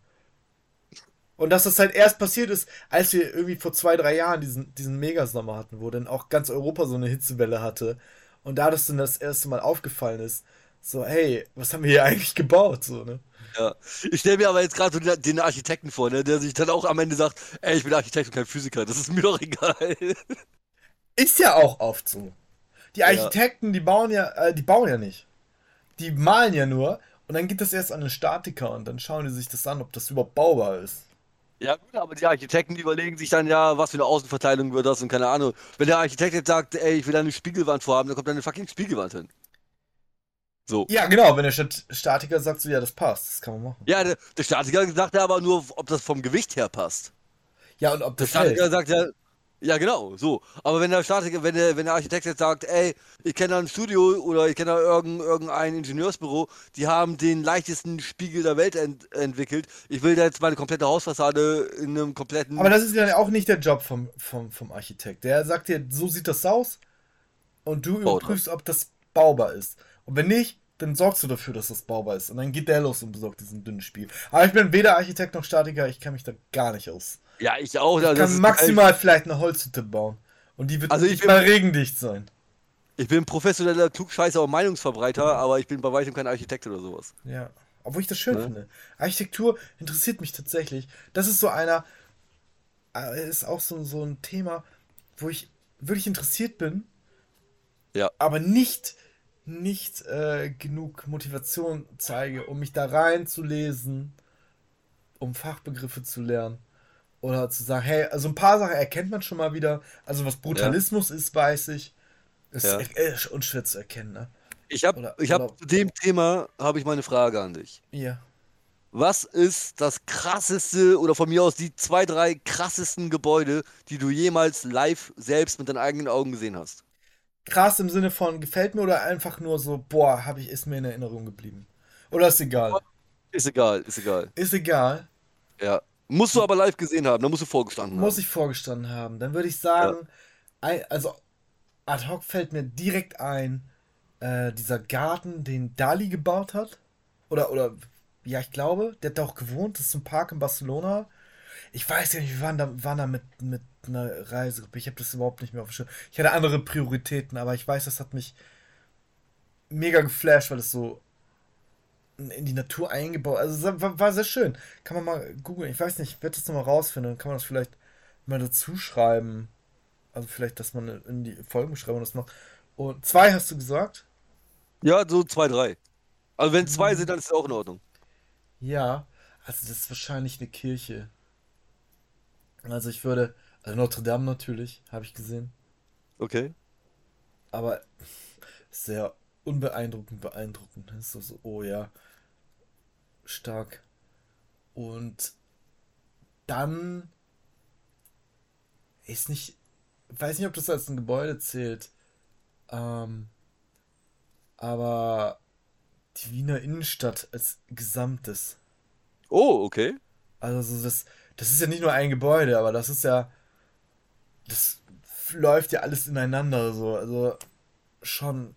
[1.41, 4.73] Und dass das halt erst passiert ist, als wir irgendwie vor zwei, drei Jahren diesen,
[4.75, 7.97] diesen Megasommer hatten, wo dann auch ganz Europa so eine Hitzewelle hatte.
[8.43, 10.45] Und da das dann das erste Mal aufgefallen ist,
[10.81, 12.83] so, hey, was haben wir hier eigentlich gebaut?
[12.83, 13.19] So, ne?
[13.57, 13.75] Ja.
[14.11, 16.85] Ich stelle mir aber jetzt gerade so den- Architekten vor, ne, der sich dann auch
[16.85, 19.75] am Ende sagt, ey, ich bin Architekt und kein Physiker, das ist mir doch egal.
[21.15, 22.31] Ist ja auch oft so.
[22.95, 25.27] Die Architekten, die bauen ja, äh, die bauen ja nicht.
[25.99, 29.25] Die malen ja nur und dann geht das erst an den Statiker und dann schauen
[29.25, 31.05] die sich das an, ob das überhaupt baubar ist.
[31.61, 34.85] Ja, gut, aber die Architekten, die überlegen sich dann ja, was für eine Außenverteilung wird
[34.87, 35.53] das und keine Ahnung.
[35.77, 38.31] Wenn der Architekt jetzt sagt, ey, ich will da eine Spiegelwand vorhaben, dann kommt da
[38.31, 39.27] eine fucking Spiegelwand hin.
[40.69, 40.87] So.
[40.89, 43.83] Ja, genau, wenn der Stat Statiker sagt so, ja, das passt, das kann man machen.
[43.85, 47.13] Ja, der, der Statiker sagt ja aber nur, ob das vom Gewicht her passt.
[47.79, 48.57] Ja, und ob Der das hält.
[48.57, 49.05] Statiker sagt ja,
[49.63, 50.41] Ja, genau, so.
[50.63, 53.59] Aber wenn der Statiker, wenn der, wenn der Architekt jetzt sagt, ey, ich kenne da
[53.59, 58.57] ein Studio oder ich kenne da irgendein, irgendein Ingenieursbüro, die haben den leichtesten Spiegel der
[58.57, 59.67] Welt ent entwickelt.
[59.87, 62.57] Ich will da jetzt meine komplette Hausfassade in einem kompletten.
[62.57, 65.23] Aber das ist ja auch nicht der Job vom, vom, vom Architekt.
[65.25, 66.79] Der sagt dir, so sieht das aus
[67.63, 69.77] und du überprüfst, ob das baubar ist.
[70.05, 72.29] Und wenn nicht, dann sorgst du dafür, dass das baubar ist.
[72.29, 74.09] Und dann geht der los und besorgt diesen dünnen Spiegel.
[74.31, 77.19] Aber ich bin weder Architekt noch Statiker, ich kann mich da gar nicht aus.
[77.39, 77.99] ja, ich auch.
[77.99, 80.17] Ich das kann maximal vielleicht eine Holzhütte bauen.
[80.57, 82.29] Und die wird Also ich nicht bin- mal regendicht sein.
[82.97, 87.13] Ich bin professioneller Klugscheißer und Meinungsverbreiter, aber ich bin bei weitem kein Architekt oder sowas.
[87.23, 87.49] Ja.
[87.83, 88.43] Obwohl ich das schön Ne?
[88.43, 88.67] finde.
[88.99, 90.87] Architektur interessiert mich tatsächlich.
[91.13, 91.83] Das ist so einer,
[92.95, 94.63] äh, ist auch so, so ein Thema,
[95.17, 96.83] wo ich wirklich interessiert bin,
[97.95, 98.11] Ja.
[98.19, 98.95] aber nicht,
[99.45, 104.13] nicht äh, genug Motivation zeige, um mich da reinzulesen,
[105.19, 106.57] um Fachbegriffe zu lernen.
[107.21, 109.81] Oder zu sagen, hey, also ein paar Sachen erkennt man schon mal wieder.
[110.05, 111.93] Also was Brutalismus ist, weiß ich.
[112.51, 112.79] Ist Ja.
[112.79, 114.29] äh, unschwer zu erkennen, ne?
[114.69, 117.83] Ich habe hab zu dem Thema habe ich mal eine Frage an dich.
[117.91, 118.19] Ja.
[118.91, 124.09] Was ist das krasseste oder von mir aus die zwei, drei krassesten Gebäude, die du
[124.09, 126.83] jemals live selbst mit deinen eigenen Augen gesehen hast?
[127.45, 130.77] Krass im Sinne von gefällt mir oder einfach nur so, boah, habe ich, ist mir
[130.77, 131.67] in Erinnerung geblieben.
[132.11, 132.79] Oder ist egal.
[133.31, 134.29] Ist egal, ist egal.
[134.35, 135.07] Ist egal.
[135.59, 135.81] Ja.
[136.07, 138.21] Musst du aber live gesehen haben, da musst du vorgestanden Muss haben.
[138.21, 139.19] ich vorgestanden haben.
[139.19, 140.07] Dann würde ich sagen,
[140.59, 141.15] ein, also
[141.85, 143.63] ad hoc fällt mir direkt ein,
[144.19, 146.79] äh, dieser Garten, den Dali gebaut hat.
[147.29, 147.75] Oder, oder,
[148.25, 149.79] ja, ich glaube, der hat da auch gewohnt.
[149.79, 151.07] Das ist ein Park in Barcelona.
[151.73, 154.77] Ich weiß ja nicht, wir waren da, waren da mit, mit einer Reisegruppe.
[154.77, 155.87] Ich habe das überhaupt nicht mehr auf dem Schirm.
[156.11, 158.35] Ich hatte andere Prioritäten, aber ich weiß, das hat mich
[159.69, 161.01] mega geflasht, weil es so
[162.17, 163.37] in die Natur eingebaut.
[163.39, 164.57] Also war, war sehr schön.
[164.83, 165.71] Kann man mal googeln.
[165.71, 167.11] Ich weiß nicht, ich werde das nochmal rausfinden.
[167.11, 167.71] Dann kann man das vielleicht
[168.25, 169.49] mal dazu schreiben.
[170.13, 172.33] Also vielleicht, dass man in die Folgenbeschreibung das macht.
[172.75, 174.05] Und zwei hast du gesagt?
[174.83, 175.75] Ja, so zwei, drei.
[176.37, 176.67] Also wenn Mhm.
[176.67, 177.81] zwei sind, dann ist es auch in Ordnung.
[178.59, 179.07] Ja.
[179.45, 181.09] Also das ist wahrscheinlich eine Kirche.
[182.63, 185.51] Also ich würde, also Notre Dame natürlich, habe ich gesehen.
[186.17, 186.53] Okay.
[187.51, 187.81] Aber
[188.69, 190.93] sehr unbeeindruckend, beeindruckend.
[190.99, 191.91] So, so, oh ja,
[193.25, 193.83] stark.
[194.73, 195.33] Und
[196.47, 197.09] dann
[199.05, 199.57] ist nicht,
[200.09, 201.91] weiß nicht, ob das als ein Gebäude zählt,
[202.69, 203.29] ähm,
[204.57, 205.39] aber
[206.17, 208.57] die Wiener Innenstadt als Gesamtes.
[209.29, 209.95] Oh, okay.
[210.39, 211.05] Also so das,
[211.37, 213.31] das ist ja nicht nur ein Gebäude, aber das ist ja,
[214.47, 214.81] das
[215.33, 216.95] läuft ja alles ineinander so.
[216.95, 217.37] Also
[218.01, 218.55] schon,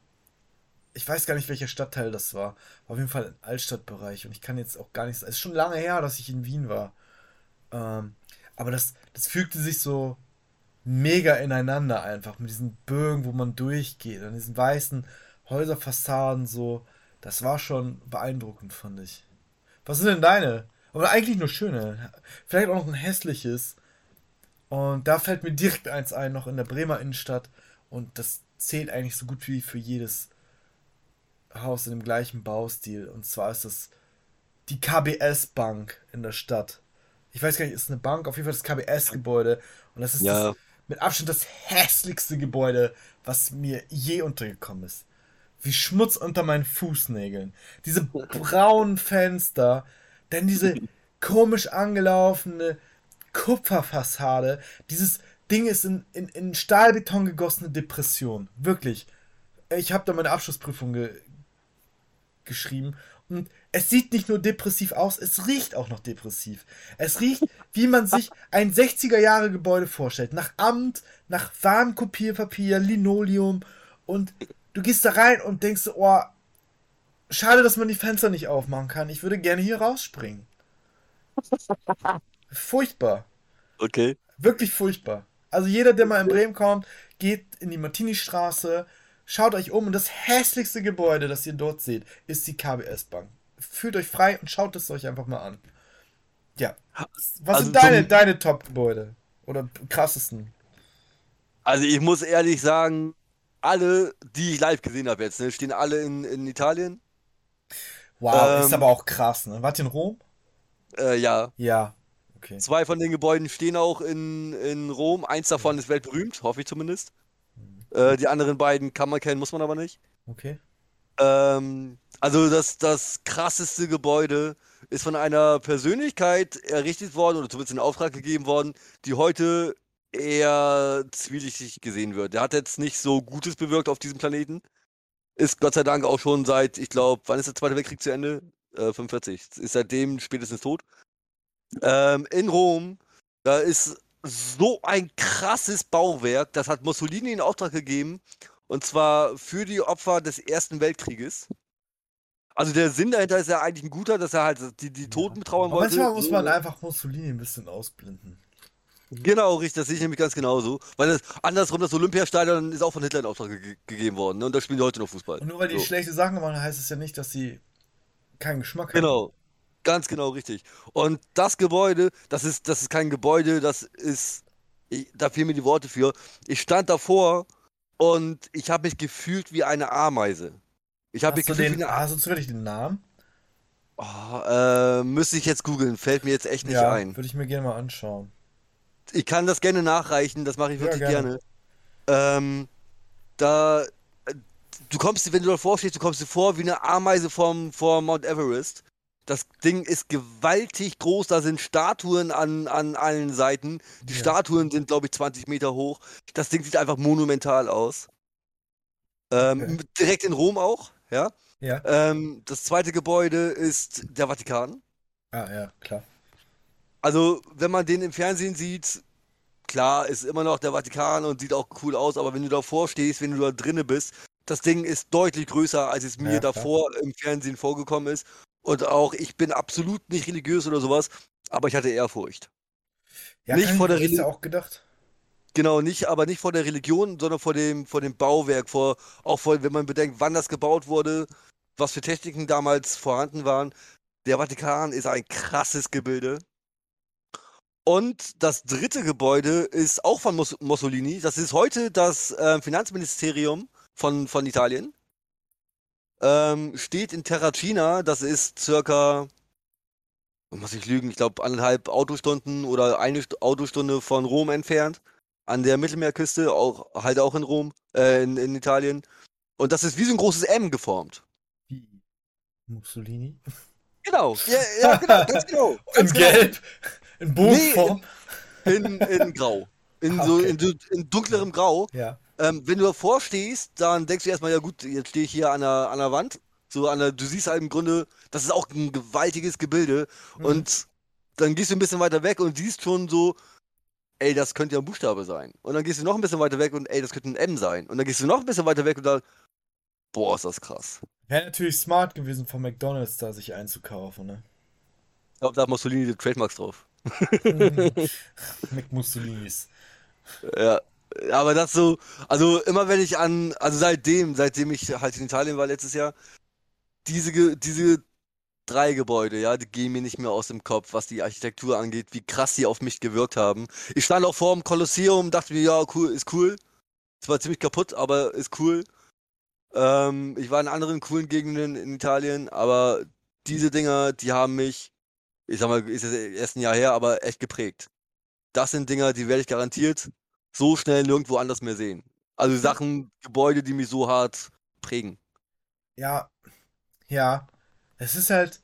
[0.94, 2.56] ich weiß gar nicht, welcher Stadtteil das war.
[2.86, 5.38] War auf jeden Fall ein Altstadtbereich und ich kann jetzt auch gar nicht, es ist
[5.38, 6.92] schon lange her, dass ich in Wien war.
[7.72, 8.14] Ähm,
[8.56, 10.16] aber das, das fügte sich so
[10.84, 15.06] mega ineinander einfach mit diesen Bögen, wo man durchgeht, an diesen weißen
[15.48, 16.86] Häuserfassaden so.
[17.20, 19.24] Das war schon beeindruckend, fand ich.
[19.86, 20.68] Was sind denn deine?
[20.94, 22.10] Aber eigentlich nur schöne.
[22.46, 23.76] Vielleicht auch noch ein hässliches.
[24.68, 27.50] Und da fällt mir direkt eins ein, noch in der Bremer Innenstadt.
[27.90, 30.30] Und das zählt eigentlich so gut wie für jedes
[31.54, 33.08] Haus in dem gleichen Baustil.
[33.08, 33.90] Und zwar ist das
[34.68, 36.80] die KBS Bank in der Stadt.
[37.32, 39.60] Ich weiß gar nicht, ist eine Bank, auf jeden Fall das KBS-Gebäude.
[39.94, 40.48] Und das ist Ja.
[40.48, 45.04] das, mit Abstand das hässlichste Gebäude, was mir je untergekommen ist.
[45.60, 47.54] Wie Schmutz unter meinen Fußnägeln.
[47.84, 49.84] Diese braunen Fenster,
[50.30, 50.74] dann diese
[51.20, 52.78] komisch angelaufene
[53.32, 54.60] Kupferfassade.
[54.90, 55.18] Dieses
[55.50, 58.48] Ding ist in, in, in Stahlbeton gegossene Depression.
[58.56, 59.06] Wirklich.
[59.76, 61.10] Ich habe da meine Abschlussprüfung ge
[62.44, 62.94] geschrieben.
[63.30, 66.66] Und es sieht nicht nur depressiv aus, es riecht auch noch depressiv.
[66.98, 70.34] Es riecht, wie man sich ein 60er-Jahre-Gebäude vorstellt.
[70.34, 73.60] Nach Amt, nach Warnkopierpapier, Linoleum.
[74.04, 74.34] Und
[74.74, 76.20] du gehst da rein und denkst, oh,
[77.30, 79.08] schade, dass man die Fenster nicht aufmachen kann.
[79.08, 80.46] Ich würde gerne hier rausspringen.
[82.52, 83.24] Furchtbar.
[83.78, 84.16] Okay.
[84.38, 85.26] Wirklich furchtbar.
[85.50, 86.86] Also jeder, der mal in Bremen kommt,
[87.18, 88.86] geht in die Martini-Straße,
[89.24, 93.28] schaut euch um und das hässlichste Gebäude, das ihr dort seht, ist die KBS-Bank.
[93.58, 95.58] Fühlt euch frei und schaut es euch einfach mal an.
[96.58, 96.76] Ja.
[97.42, 99.14] Was Also sind deine, zum- deine Top-Gebäude?
[99.46, 100.52] Oder krassesten?
[101.64, 103.14] Also ich muss ehrlich sagen,
[103.60, 107.00] alle, die ich live gesehen habe jetzt, ne, stehen alle in, in Italien.
[108.20, 109.62] Wow, ist Ähm, aber auch krass, ne?
[109.62, 110.18] Wart ihr in Rom?
[110.98, 111.94] Äh, ja, Ja.
[112.36, 112.58] Okay.
[112.58, 115.24] zwei von den Gebäuden stehen auch in, in Rom.
[115.24, 117.12] Eins davon ist weltberühmt, hoffe ich zumindest.
[117.90, 120.00] Äh, die anderen beiden kann man kennen, muss man aber nicht.
[120.26, 120.58] Okay.
[121.18, 124.56] Ähm, also das, das krasseste Gebäude
[124.90, 129.74] ist von einer Persönlichkeit errichtet worden oder zumindest in Auftrag gegeben worden, die heute
[130.12, 132.34] eher zwielichtig gesehen wird.
[132.34, 134.62] Der hat jetzt nicht so Gutes bewirkt auf diesem Planeten.
[135.36, 138.10] Ist Gott sei Dank auch schon seit, ich glaube, wann ist der Zweite Weltkrieg zu
[138.10, 138.42] Ende?
[138.76, 139.58] Äh, 45.
[139.58, 140.82] Ist seitdem spätestens tot.
[141.82, 142.98] Ähm, in Rom,
[143.42, 148.20] da ist so ein krasses Bauwerk, das hat Mussolini in Auftrag gegeben.
[148.66, 151.48] Und zwar für die Opfer des Ersten Weltkrieges.
[152.54, 155.40] Also der Sinn dahinter ist ja eigentlich ein guter, dass er halt die, die Toten
[155.40, 155.96] betrauern Aber wollte.
[155.96, 158.43] manchmal muss man einfach Mussolini ein bisschen ausblenden.
[159.10, 160.80] Genau, richtig, das sehe ich nämlich ganz genauso.
[160.96, 164.38] Weil das, andersrum, das Olympiastadion ist auch von Hitler in Auftrag ge gegeben worden.
[164.38, 164.46] Ne?
[164.46, 165.40] Und da spielen die heute noch Fußball.
[165.40, 165.84] Und nur weil die So.
[165.84, 167.60] schlechte Sachen machen, heißt es ja nicht, dass sie
[168.38, 169.00] keinen Geschmack haben.
[169.00, 169.32] Genau.
[169.84, 170.64] Ganz genau richtig.
[170.94, 174.44] Und das Gebäude, das ist, das ist kein Gebäude, das ist,
[174.88, 176.14] ich, da fehlen mir die Worte für.
[176.46, 177.46] Ich stand davor
[177.98, 180.52] und ich habe mich gefühlt wie eine Ameise.
[181.12, 183.04] Ich habe mich Hast gefühlt den, wie eine hast du zufällig den Namen?
[183.96, 187.14] Oh, äh, müsste ich jetzt googeln, fällt mir jetzt echt nicht ja, ein.
[187.14, 188.32] würde ich mir gerne mal anschauen.
[189.14, 191.38] Ich kann das gerne nachreichen, das mache ich Ja, wirklich gerne.
[192.06, 192.36] gerne.
[192.36, 192.68] Ähm,
[193.36, 194.34] da, äh,
[194.88, 197.72] du kommst, dir- wenn du davor stehst, du kommst dir vor wie eine Ameise vom,
[197.72, 198.82] vor Mount Everest.
[199.26, 203.80] Das Ding ist gewaltig groß, da sind Statuen an, an allen Seiten.
[204.02, 204.18] Die Ja.
[204.18, 206.00] Statuen sind, glaube ich, 20 Meter hoch.
[206.34, 208.08] Das Ding sieht einfach monumental aus.
[209.30, 209.84] Ähm, Okay.
[209.98, 211.30] Direkt in Rom auch, ja.
[211.60, 211.80] Ja.
[211.86, 214.82] Ähm, das zweite Gebäude ist der Vatikan.
[215.30, 216.02] Ah, ja, klar.
[217.04, 219.02] Also, wenn man den im Fernsehen sieht,
[219.66, 222.88] klar, ist immer noch der Vatikan und sieht auch cool aus, aber wenn du davor
[222.88, 224.14] stehst, wenn du da drinne bist,
[224.46, 226.52] das Ding ist deutlich größer, als es mir Ja, klar.
[226.54, 228.26] davor im Fernsehen vorgekommen ist.
[228.62, 231.10] Und auch, ich bin absolut nicht religiös oder sowas,
[231.50, 232.48] aber ich hatte Ehrfurcht.
[233.44, 234.82] Ja, Nicht vor der ich- ist ja Reli- auch gedacht.
[235.52, 239.38] Genau, nicht, aber nicht vor der Religion, sondern vor dem, vor dem Bauwerk, vor, auch
[239.38, 241.26] vor, wenn man bedenkt, wann das gebaut wurde,
[241.76, 243.74] was für Techniken damals vorhanden waren.
[244.24, 246.38] Der Vatikan ist ein krasses Gebilde.
[247.84, 251.20] Und das dritte Gebäude ist auch von Mus Mussolini.
[251.20, 254.94] Das ist heute das äh, Finanzministerium von, von Italien.
[256.22, 258.02] Ähm, steht in Terracina.
[258.02, 259.28] Das ist circa,
[260.50, 265.02] muss ich lügen, ich glaube anderthalb Autostunden oder eine St Autostunde von Rom entfernt.
[265.44, 269.02] An der Mittelmeerküste, auch, halt auch in Rom, äh, in, in Italien.
[269.58, 271.22] Und das ist wie so ein großes M geformt.
[271.68, 271.86] Wie
[272.66, 273.38] Mussolini?
[274.04, 275.70] Genau, ja, ja genau, ganz genau.
[275.72, 276.30] In Ganz genau.
[276.30, 276.62] Gelb.
[277.28, 278.02] In Bogenform.
[278.64, 279.68] In, in Grau.
[280.00, 280.48] In so Okay.
[280.50, 281.86] in, so- in dunklerem Grau.
[281.92, 282.18] Ja.
[282.38, 285.50] Ähm, wenn du davor stehst, dann denkst du erstmal, ja gut, jetzt stehe ich hier
[285.52, 286.40] an der, an der Wand.
[286.68, 290.08] So an der, du siehst halt im Grunde, das ist auch ein gewaltiges Gebilde.
[290.38, 290.44] Mhm.
[290.44, 290.86] Und
[291.36, 293.36] dann gehst du ein bisschen weiter weg und siehst schon so,
[294.18, 295.52] ey, das könnte ja ein Buchstabe sein.
[295.62, 297.56] Und dann gehst du noch ein bisschen weiter weg und ey, das könnte ein M
[297.56, 297.86] sein.
[297.86, 299.20] Und dann gehst du noch ein bisschen weiter weg und dann,
[300.12, 301.00] boah, ist das krass.
[301.28, 304.42] Wäre natürlich smart gewesen, von McDonalds da sich einzukaufen, ne?
[305.34, 306.86] Ich glaube, da hat Mussolini die Trademarks drauf.
[308.70, 309.68] McMussolinis.
[310.56, 310.80] Ja,
[311.32, 315.56] aber das so, also immer wenn ich an, also seitdem, seitdem ich halt in Italien
[315.56, 316.14] war letztes Jahr,
[317.06, 318.02] diese, diese
[318.66, 322.08] drei Gebäude, ja, die gehen mir nicht mehr aus dem Kopf, was die Architektur angeht,
[322.12, 323.66] wie krass sie auf mich gewirkt haben.
[323.94, 326.56] Ich stand auch vor dem Kolosseum, dachte mir, ja, cool, ist cool.
[327.22, 328.84] Es war ziemlich kaputt, aber ist cool.
[329.74, 333.04] Ähm, ich war in anderen coolen Gegenden in Italien, aber
[333.46, 334.92] diese Dinger, die haben mich,
[335.46, 337.88] ich sag mal, ist jetzt erst ein Jahr her, aber echt geprägt.
[338.52, 340.10] Das sind Dinger, die werde ich garantiert
[340.52, 342.04] so schnell nirgendwo anders mehr sehen.
[342.36, 344.50] Also Sachen, Gebäude, die mich so hart
[344.82, 345.18] prägen.
[345.96, 346.30] Ja,
[347.08, 347.46] ja.
[347.98, 348.60] Es ist halt,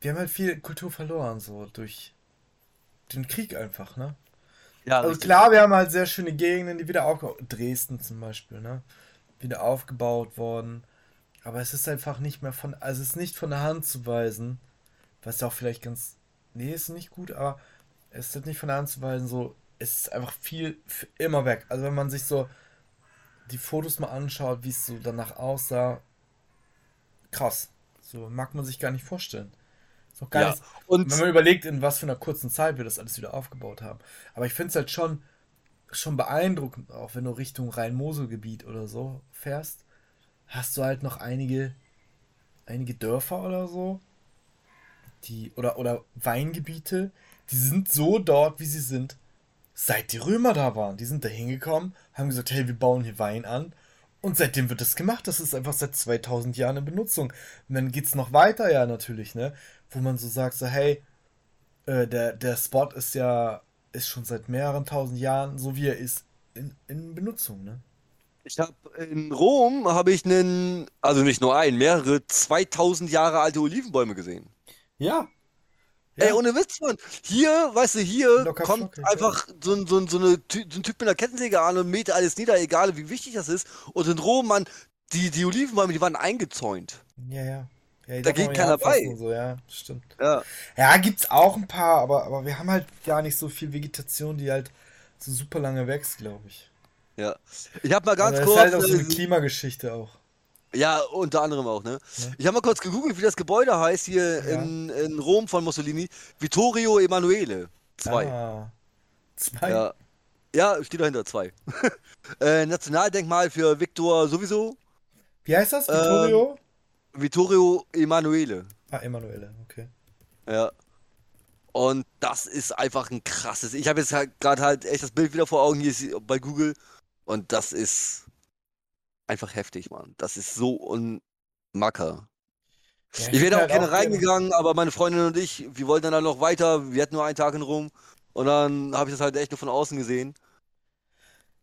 [0.00, 2.14] wir haben halt viel Kultur verloren, so durch
[3.12, 4.16] den Krieg einfach, ne?
[4.84, 8.60] Ja, Also klar, wir haben halt sehr schöne Gegenden, die wieder aufgebaut, Dresden zum Beispiel,
[8.60, 8.82] ne?
[9.40, 10.84] Wieder aufgebaut worden.
[11.44, 14.06] Aber es ist einfach nicht mehr von, also es ist nicht von der Hand zu
[14.06, 14.60] weisen,
[15.22, 16.16] was ja auch vielleicht ganz,
[16.54, 17.60] nee, ist nicht gut, aber
[18.10, 21.08] es ist halt nicht von der Hand zu weisen, so, es ist einfach viel für
[21.18, 21.66] immer weg.
[21.68, 22.48] Also wenn man sich so
[23.50, 26.00] die Fotos mal anschaut, wie es so danach aussah,
[27.30, 27.70] krass.
[28.00, 29.52] So mag man sich gar nicht vorstellen.
[30.20, 30.54] Noch gar Ja,
[30.86, 33.80] und wenn man überlegt, in was für einer kurzen Zeit wir das alles wieder aufgebaut
[33.80, 34.00] haben.
[34.34, 35.22] Aber ich finde es halt schon,
[35.90, 39.84] schon beeindruckend, auch wenn du Richtung Rhein-Mosel-Gebiet oder so fährst,
[40.46, 41.74] hast du halt noch einige,
[42.66, 44.00] einige Dörfer oder so,
[45.24, 47.10] die, oder, oder Weingebiete,
[47.50, 49.16] die sind so dort, wie sie sind,
[49.74, 50.96] seit die Römer da waren.
[50.96, 53.72] Die sind da hingekommen, haben gesagt, hey, wir bauen hier Wein an.
[54.20, 55.26] Und seitdem wird das gemacht.
[55.26, 57.32] Das ist einfach seit 2000 Jahren in Benutzung.
[57.68, 59.54] Und dann geht's noch weiter, ja, natürlich, ne?
[59.90, 61.02] Wo man so sagt, so, hey,
[61.86, 65.96] äh, der, der Spot ist ja, ist schon seit mehreren tausend Jahren, so wie er
[65.96, 67.80] ist, in, in Benutzung, ne?
[68.44, 73.60] ich habe in Rom habe ich einen, also nicht nur einen, mehrere 2000 Jahre alte
[73.60, 74.46] Olivenbäume gesehen.
[75.00, 75.28] Ja.
[76.16, 76.26] Ja.
[76.26, 76.96] Ey, ohne Witz, Mann.
[77.22, 80.58] Hier, weißt du, hier Locker kommt flockig, einfach so, ein- so, ein- so, eine, so
[80.58, 83.66] ein Typ mit einer Kettensäge an und mäht alles nieder, egal wie wichtig das ist.
[83.94, 84.64] Und in Rom, Mann,
[85.12, 87.00] die, die Olivenbäume, die waren eingezäunt.
[87.30, 87.68] Ja, ja.
[88.06, 89.14] ja Da geht keiner bei.
[89.16, 90.04] So, ja, stimmt.
[90.20, 90.42] Ja.
[90.76, 94.36] Ja, gibt's auch ein paar, aber, aber wir haben halt gar nicht so viel Vegetation,
[94.36, 94.70] die halt
[95.18, 96.68] so super lange wächst, glaube ich.
[97.16, 97.36] Ja.
[97.82, 98.56] Ich habe mal ganz Also das kurz.
[98.56, 100.10] ist halt auch so eine äh, Klimageschichte auch.
[100.74, 101.98] Ja, unter anderem auch, ne?
[102.16, 102.26] Ja.
[102.38, 104.62] Ich habe mal kurz gegoogelt, wie das Gebäude heißt hier Ja.
[104.62, 106.08] in, in Rom von Mussolini.
[106.38, 107.68] Vittorio Emanuele.
[107.96, 108.26] Zwei.
[108.28, 108.70] Ah,
[109.36, 109.70] zwei.
[109.70, 109.94] Ja.
[110.54, 111.52] Ja, steht dahinter, zwei.
[112.40, 114.76] äh, Nationaldenkmal für Victor sowieso.
[115.44, 115.88] Wie heißt das?
[115.88, 116.58] Ähm, Vittorio?
[117.14, 118.66] Vittorio Emanuele.
[118.90, 119.88] ah, Emanuele, okay.
[120.48, 120.70] Ja.
[121.72, 123.74] Und das ist einfach ein krasses.
[123.74, 126.38] Ich habe jetzt halt gerade halt echt das Bild wieder vor Augen hier ist bei
[126.38, 126.74] Google.
[127.24, 128.24] Und das ist
[129.30, 130.14] einfach heftig, Mann.
[130.18, 132.28] Das ist so unmacker.
[133.16, 135.86] Ja, Ich wäre hätte auch halt gerne gerne- reingegangen, aber meine Freundin und ich, wir
[135.86, 136.92] wollten dann noch weiter.
[136.92, 137.90] Wir hatten nur einen Tag in Rom.
[138.32, 140.34] Und dann habe ich das halt echt nur von außen gesehen.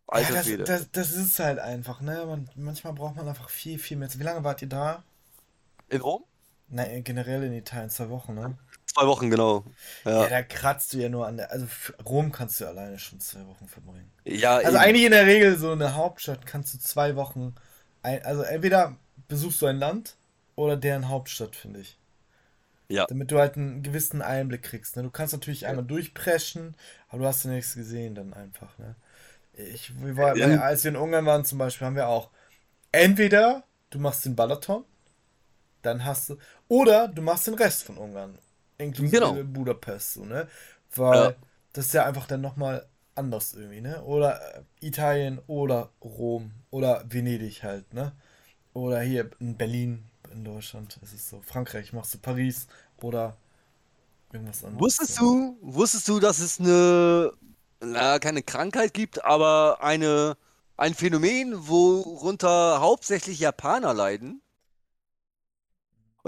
[0.06, 2.24] Alter ja, das, das, das ist halt einfach, ne?
[2.26, 4.08] Man, manchmal braucht man einfach viel, viel mehr.
[4.14, 5.02] Wie lange wart ihr da?
[5.88, 6.24] In Rom?
[6.70, 8.56] Nein, generell in Italien, zwei Wochen, ne?
[8.86, 9.64] Zwei Wochen, genau.
[10.04, 11.50] Ja, Ja, da kratzt du ja nur an der.
[11.50, 11.66] Also
[12.04, 14.10] Rom kannst du alleine schon zwei Wochen verbringen.
[14.24, 14.76] ja Also eben.
[14.76, 17.54] eigentlich in der Regel so eine Hauptstadt kannst du zwei Wochen.
[18.02, 18.96] Ein, also entweder
[19.28, 20.16] besuchst du ein Land
[20.56, 21.98] oder deren Hauptstadt, finde ich.
[22.88, 23.06] Ja.
[23.06, 24.96] Damit du halt einen gewissen Einblick kriegst.
[24.96, 25.02] Ne?
[25.02, 25.68] Du kannst natürlich Ja.
[25.70, 26.74] einmal durchpreschen,
[27.08, 28.76] aber du hast ja nichts gesehen dann einfach.
[28.78, 28.94] Ne?
[29.52, 30.60] Ich, wir war, Ja.
[30.60, 32.30] Als wir in Ungarn waren zum Beispiel, haben wir auch
[32.92, 34.84] entweder du machst den Balaton,
[35.88, 36.36] dann hast du,
[36.68, 38.38] oder du machst den Rest von Ungarn,
[38.78, 39.44] inklusive Genau.
[39.44, 40.48] Budapest, so, ne?
[40.94, 41.34] Weil Ja.
[41.72, 44.02] das ist ja einfach dann nochmal anders irgendwie, ne?
[44.04, 48.12] Oder äh, Italien oder Rom oder Venedig halt, ne?
[48.74, 51.42] Oder hier in Berlin, in Deutschland ist es so.
[51.42, 52.68] Frankreich machst du Paris
[53.02, 53.36] oder
[54.32, 54.88] irgendwas anderes.
[54.88, 57.32] Wusstest du, wusstest du, dass es eine,
[57.80, 60.36] na, keine Krankheit gibt, aber eine,
[60.76, 64.42] ein Phänomen, worunter hauptsächlich Japaner leiden?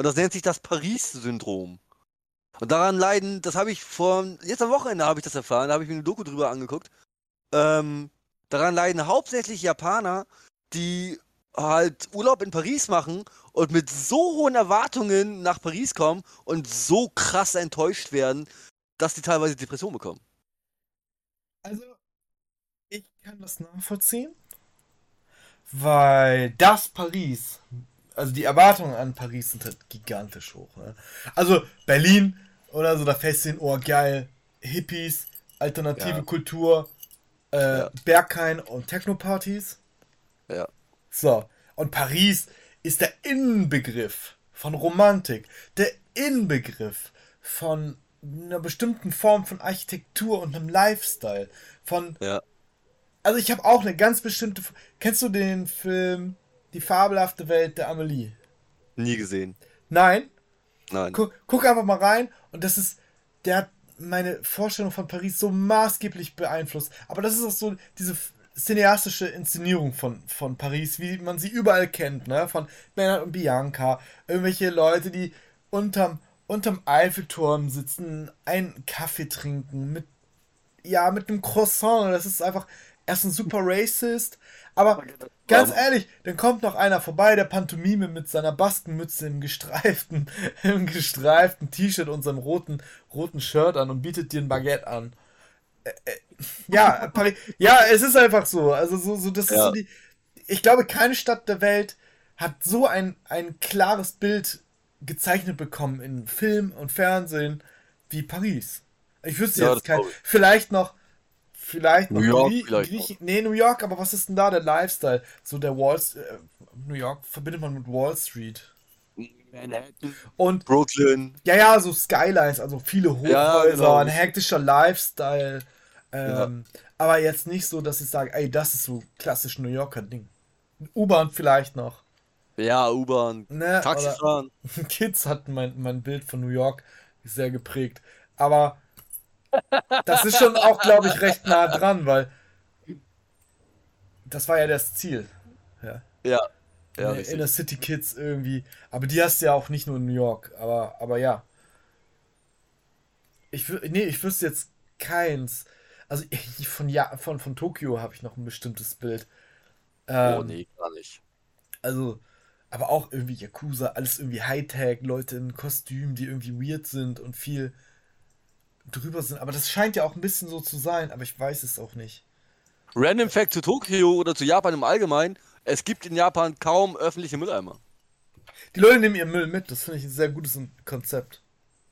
[0.01, 1.79] Und das nennt sich das Paris-Syndrom.
[2.59, 5.75] Und daran leiden, das habe ich vor, jetzt am Wochenende habe ich das erfahren, da
[5.75, 6.91] habe ich mir eine Doku drüber angeguckt.
[7.53, 8.09] Ähm,
[8.49, 10.27] daran leiden hauptsächlich Japaner,
[10.73, 11.21] die
[11.55, 17.11] halt Urlaub in Paris machen und mit so hohen Erwartungen nach Paris kommen und so
[17.11, 18.49] krass enttäuscht werden,
[18.97, 20.21] dass die teilweise Depressionen bekommen.
[21.63, 21.85] Also,
[22.89, 24.35] ich kann das nachvollziehen,
[25.73, 27.61] weil das Paris,
[28.17, 30.75] also die Erwartungen an Paris sind halt gigantisch hoch.
[30.77, 30.95] Ne?
[31.35, 32.37] Also Berlin
[32.73, 34.29] oder so, da hin, oh geil,
[34.61, 35.27] Hippies,
[35.59, 36.23] alternative Ja.
[36.23, 36.89] Kultur,
[37.53, 37.91] äh, Ja.
[38.05, 39.79] Berghain und Techno-Partys.
[40.49, 40.69] Ja.
[41.11, 41.45] So,
[41.75, 42.47] und Paris
[42.83, 50.69] ist der Inbegriff von Romantik, der Inbegriff von einer bestimmten Form von Architektur und einem
[50.69, 51.49] Lifestyle,
[51.85, 52.43] von Ja.
[53.23, 54.63] also ich habe auch eine ganz bestimmte.
[54.99, 56.37] Kennst du den Film
[56.73, 58.33] Die fabelhafte Welt der Amelie?
[58.97, 59.57] Nie gesehen.
[59.89, 60.31] Nein?
[60.91, 61.13] Nein.
[61.13, 62.99] Guck, guck einfach mal rein und das ist.
[63.45, 66.93] Der hat meine Vorstellung von Paris so maßgeblich beeinflusst.
[67.09, 68.17] Aber das ist auch so diese
[68.55, 72.49] cineastische Inszenierung von, von Paris, wie man sie überall kennt, ne?
[72.49, 74.01] Von Bernhard und Bianca.
[74.27, 75.33] Irgendwelche Leute, die
[75.71, 80.07] unterm, unterm Eiffelturm sitzen, einen Kaffee trinken, mit
[80.83, 82.13] ja, mit einem Croissant.
[82.13, 82.67] Das ist einfach
[83.11, 84.39] erstens super racist,
[84.75, 85.05] aber
[85.49, 90.31] ganz ehrlich, dann kommt noch einer vorbei, der Pantomime mit seiner Baskenmütze im gestreiften,
[90.63, 95.13] im gestreiften T-Shirt und seinem roten, roten Shirt an und bietet dir ein Baguette an.
[95.85, 96.13] Äh, äh,
[96.69, 98.73] ja, Paris, ja, es ist einfach so.
[98.73, 99.65] Also so, so das ist Ja.
[99.65, 99.89] so die.
[100.47, 101.97] Ich glaube, keine Stadt der Welt
[102.37, 104.61] hat so ein, ein klares Bild
[105.03, 107.63] gezeichnet bekommen in Film und Fernsehen
[108.11, 108.83] wie Paris.
[109.23, 110.01] Ich wüsste Ja, jetzt kein.
[110.23, 110.95] Vielleicht noch.
[111.71, 114.61] Vielleicht New York Grie vielleicht Griechen- Nee, New York, aber was ist denn da der
[114.63, 115.23] Lifestyle?
[115.43, 116.39] So der Wall äh,
[116.87, 118.73] New York verbindet man mit Wall Street.
[119.53, 121.35] Manhattan, Und Brooklyn.
[121.45, 123.97] ja, ja, so Skylines, also viele Hochhäuser, Ja, genau.
[123.97, 125.61] ein hektischer Lifestyle.
[126.13, 126.65] Ähm,
[126.99, 130.29] Aber jetzt nicht so, dass ich sage, ey, das ist so klassisch New Yorker Ding.
[130.95, 132.03] U-Bahn vielleicht noch.
[132.57, 133.47] Ja, U-Bahn.
[133.49, 133.81] Ne?
[133.83, 134.51] Taxifahren.
[134.89, 136.83] Kids hatten mein, mein Bild von New York
[137.25, 138.03] sehr geprägt.
[138.37, 138.79] Aber
[140.05, 142.31] das ist schon auch, glaube ich, recht nah dran, weil
[144.25, 145.27] das war ja das Ziel.
[145.83, 146.03] Ja.
[146.25, 146.39] Ja.
[146.99, 147.35] Ja, Ja, richtig.
[147.35, 148.65] Inner City Kids irgendwie.
[148.91, 150.53] Aber die hast du ja auch nicht nur in New York.
[150.59, 151.45] Aber, aber ja.
[153.51, 155.65] Ich, nee, ich wüsste jetzt keins.
[156.09, 156.25] Also
[156.65, 159.27] von, ja, von, von Tokio habe ich noch ein bestimmtes Bild.
[160.09, 161.23] Ähm, Oh, nee, gar nicht.
[161.83, 162.21] Also,
[162.71, 167.37] aber auch irgendwie Yakuza, alles irgendwie Hightech, Leute in Kostümen, die irgendwie weird sind und
[167.37, 167.73] viel,
[168.91, 169.39] drüber sind.
[169.39, 171.95] Aber das scheint ja auch ein bisschen so zu sein, aber ich weiß es auch
[171.95, 172.25] nicht.
[172.95, 177.37] Random Fact zu Tokio oder zu Japan im Allgemeinen: Es gibt in Japan kaum öffentliche
[177.37, 177.79] Mülleimer.
[178.77, 181.43] Die Leute nehmen ihren Müll mit, das finde ich ein sehr gutes Konzept.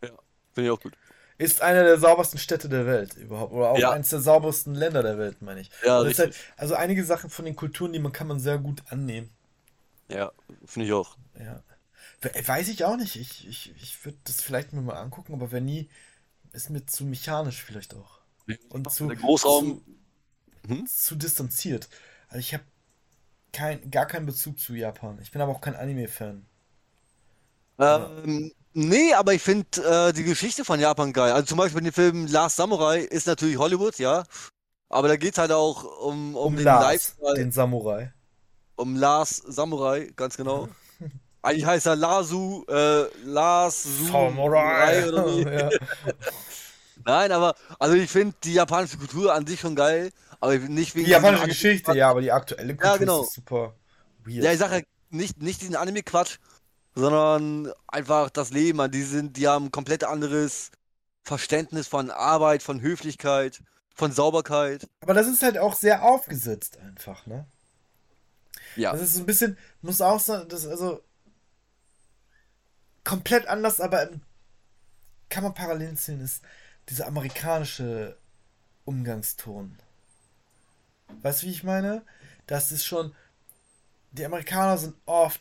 [0.03, 0.11] Ja,
[0.53, 0.93] finde ich auch gut.
[1.39, 3.53] Ist eine der saubersten Städte der Welt überhaupt.
[3.53, 3.91] Oder auch Ja.
[3.93, 5.71] eines der saubersten Länder der Welt, meine ich.
[5.85, 6.35] Ja, halt, richtig.
[6.57, 9.31] also einige Sachen von den Kulturen, die man kann man sehr gut annehmen.
[10.09, 10.33] Ja,
[10.67, 11.17] finde ich auch.
[11.39, 11.63] Ja.
[12.23, 13.15] We- Weiß ich auch nicht.
[13.15, 15.89] Ich, ich, ich würde das vielleicht mir mal angucken, aber wenn nie,
[16.53, 18.21] ist mir zu mechanisch vielleicht auch.
[18.69, 19.83] Und zu, Der Großraum.
[20.67, 20.87] Hm?
[20.87, 21.89] zu, zu distanziert.
[22.29, 22.65] Also ich habe
[23.53, 25.19] kein, gar keinen Bezug zu Japan.
[25.23, 26.47] Ich bin aber auch kein Anime-Fan.
[27.79, 31.33] Ähm, nee, aber ich finde äh, die Geschichte von Japan geil.
[31.33, 34.25] Also zum Beispiel den Film Last Samurai ist natürlich Hollywood, ja.
[34.89, 38.13] Aber da geht es halt auch um, um, Um den Lars, Lifestyle, den Samurai.
[38.77, 40.69] um Last Samurai, ganz genau.
[41.43, 45.09] Eigentlich heißt er Lasu, äh, Lars Samurai.
[45.09, 45.43] oder wie.
[45.45, 45.71] ja.
[47.05, 50.11] Nein, aber also ich finde die japanische Kultur an sich schon geil,
[50.41, 53.23] aber ich- nicht wegen Die japanische Geschichte, ja, aber die aktuelle Kultur Ja, genau.
[53.23, 53.75] ist super
[54.25, 54.45] weird.
[54.45, 56.39] Ja, ich sage nicht, nicht diesen Anime-Quatsch,
[56.95, 58.91] sondern einfach das Leben.
[58.91, 60.71] Die sind, die haben ein komplett anderes
[61.23, 63.61] Verständnis von Arbeit, von Höflichkeit,
[63.95, 64.87] von Sauberkeit.
[65.01, 67.47] Aber das ist halt auch sehr aufgesetzt einfach, ne?
[68.77, 68.93] Ja.
[68.93, 71.01] Das ist so ein bisschen, muss auch sagen, das also
[73.09, 74.23] komplett anders, aber im-
[75.31, 76.43] kann man parallel ziehen, ist
[76.89, 78.17] dieser amerikanische
[78.85, 79.79] Umgangston.
[81.23, 82.03] Weißt du, wie ich meine?
[82.47, 83.15] Das ist schon,
[84.13, 85.41] die Amerikaner sind oft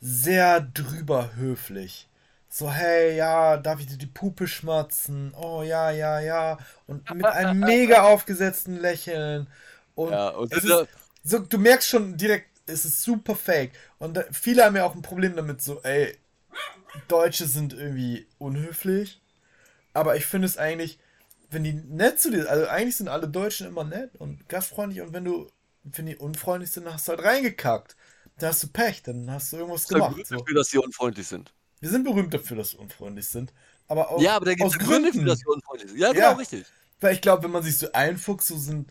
[0.00, 2.08] sehr drüber höflich.
[2.48, 5.34] So, hey, ja, darf ich dir die Puppe schmatzen?
[5.36, 6.58] Oh, ja, ja, ja.
[6.86, 9.48] Und mit einem mega aufgesetzten Lächeln.
[9.94, 10.86] Und Ja, und es ist,
[11.24, 13.72] so, du merkst schon direkt, es ist super fake.
[13.98, 16.16] Und viele haben ja auch ein Problem damit, so, ey,
[17.08, 19.20] Deutsche sind irgendwie unhöflich.
[19.94, 20.98] Aber ich finde es eigentlich,
[21.50, 25.12] wenn die nett zu dir, also eigentlich sind alle Deutschen immer nett und gastfreundlich und
[25.12, 25.48] wenn du,
[25.84, 27.96] wenn die unfreundlich sind, dann hast du halt reingekackt.
[28.38, 30.16] Da hast du Pech, dann hast du irgendwas ist gemacht.
[30.16, 30.36] gut So.
[30.38, 31.52] dafür, dass sie unfreundlich sind.
[31.80, 33.52] Wir sind berühmt dafür, dass wir unfreundlich sind.
[33.88, 35.26] Aber auch Ja, aber da gibt aus es Gründe für, Gründen.
[35.26, 36.00] dass sie unfreundlich sind.
[36.00, 36.32] Ja, genau, Ja.
[36.32, 36.66] richtig.
[37.00, 38.90] Weil ich glaube, wenn man sich so einfuchst, so sind.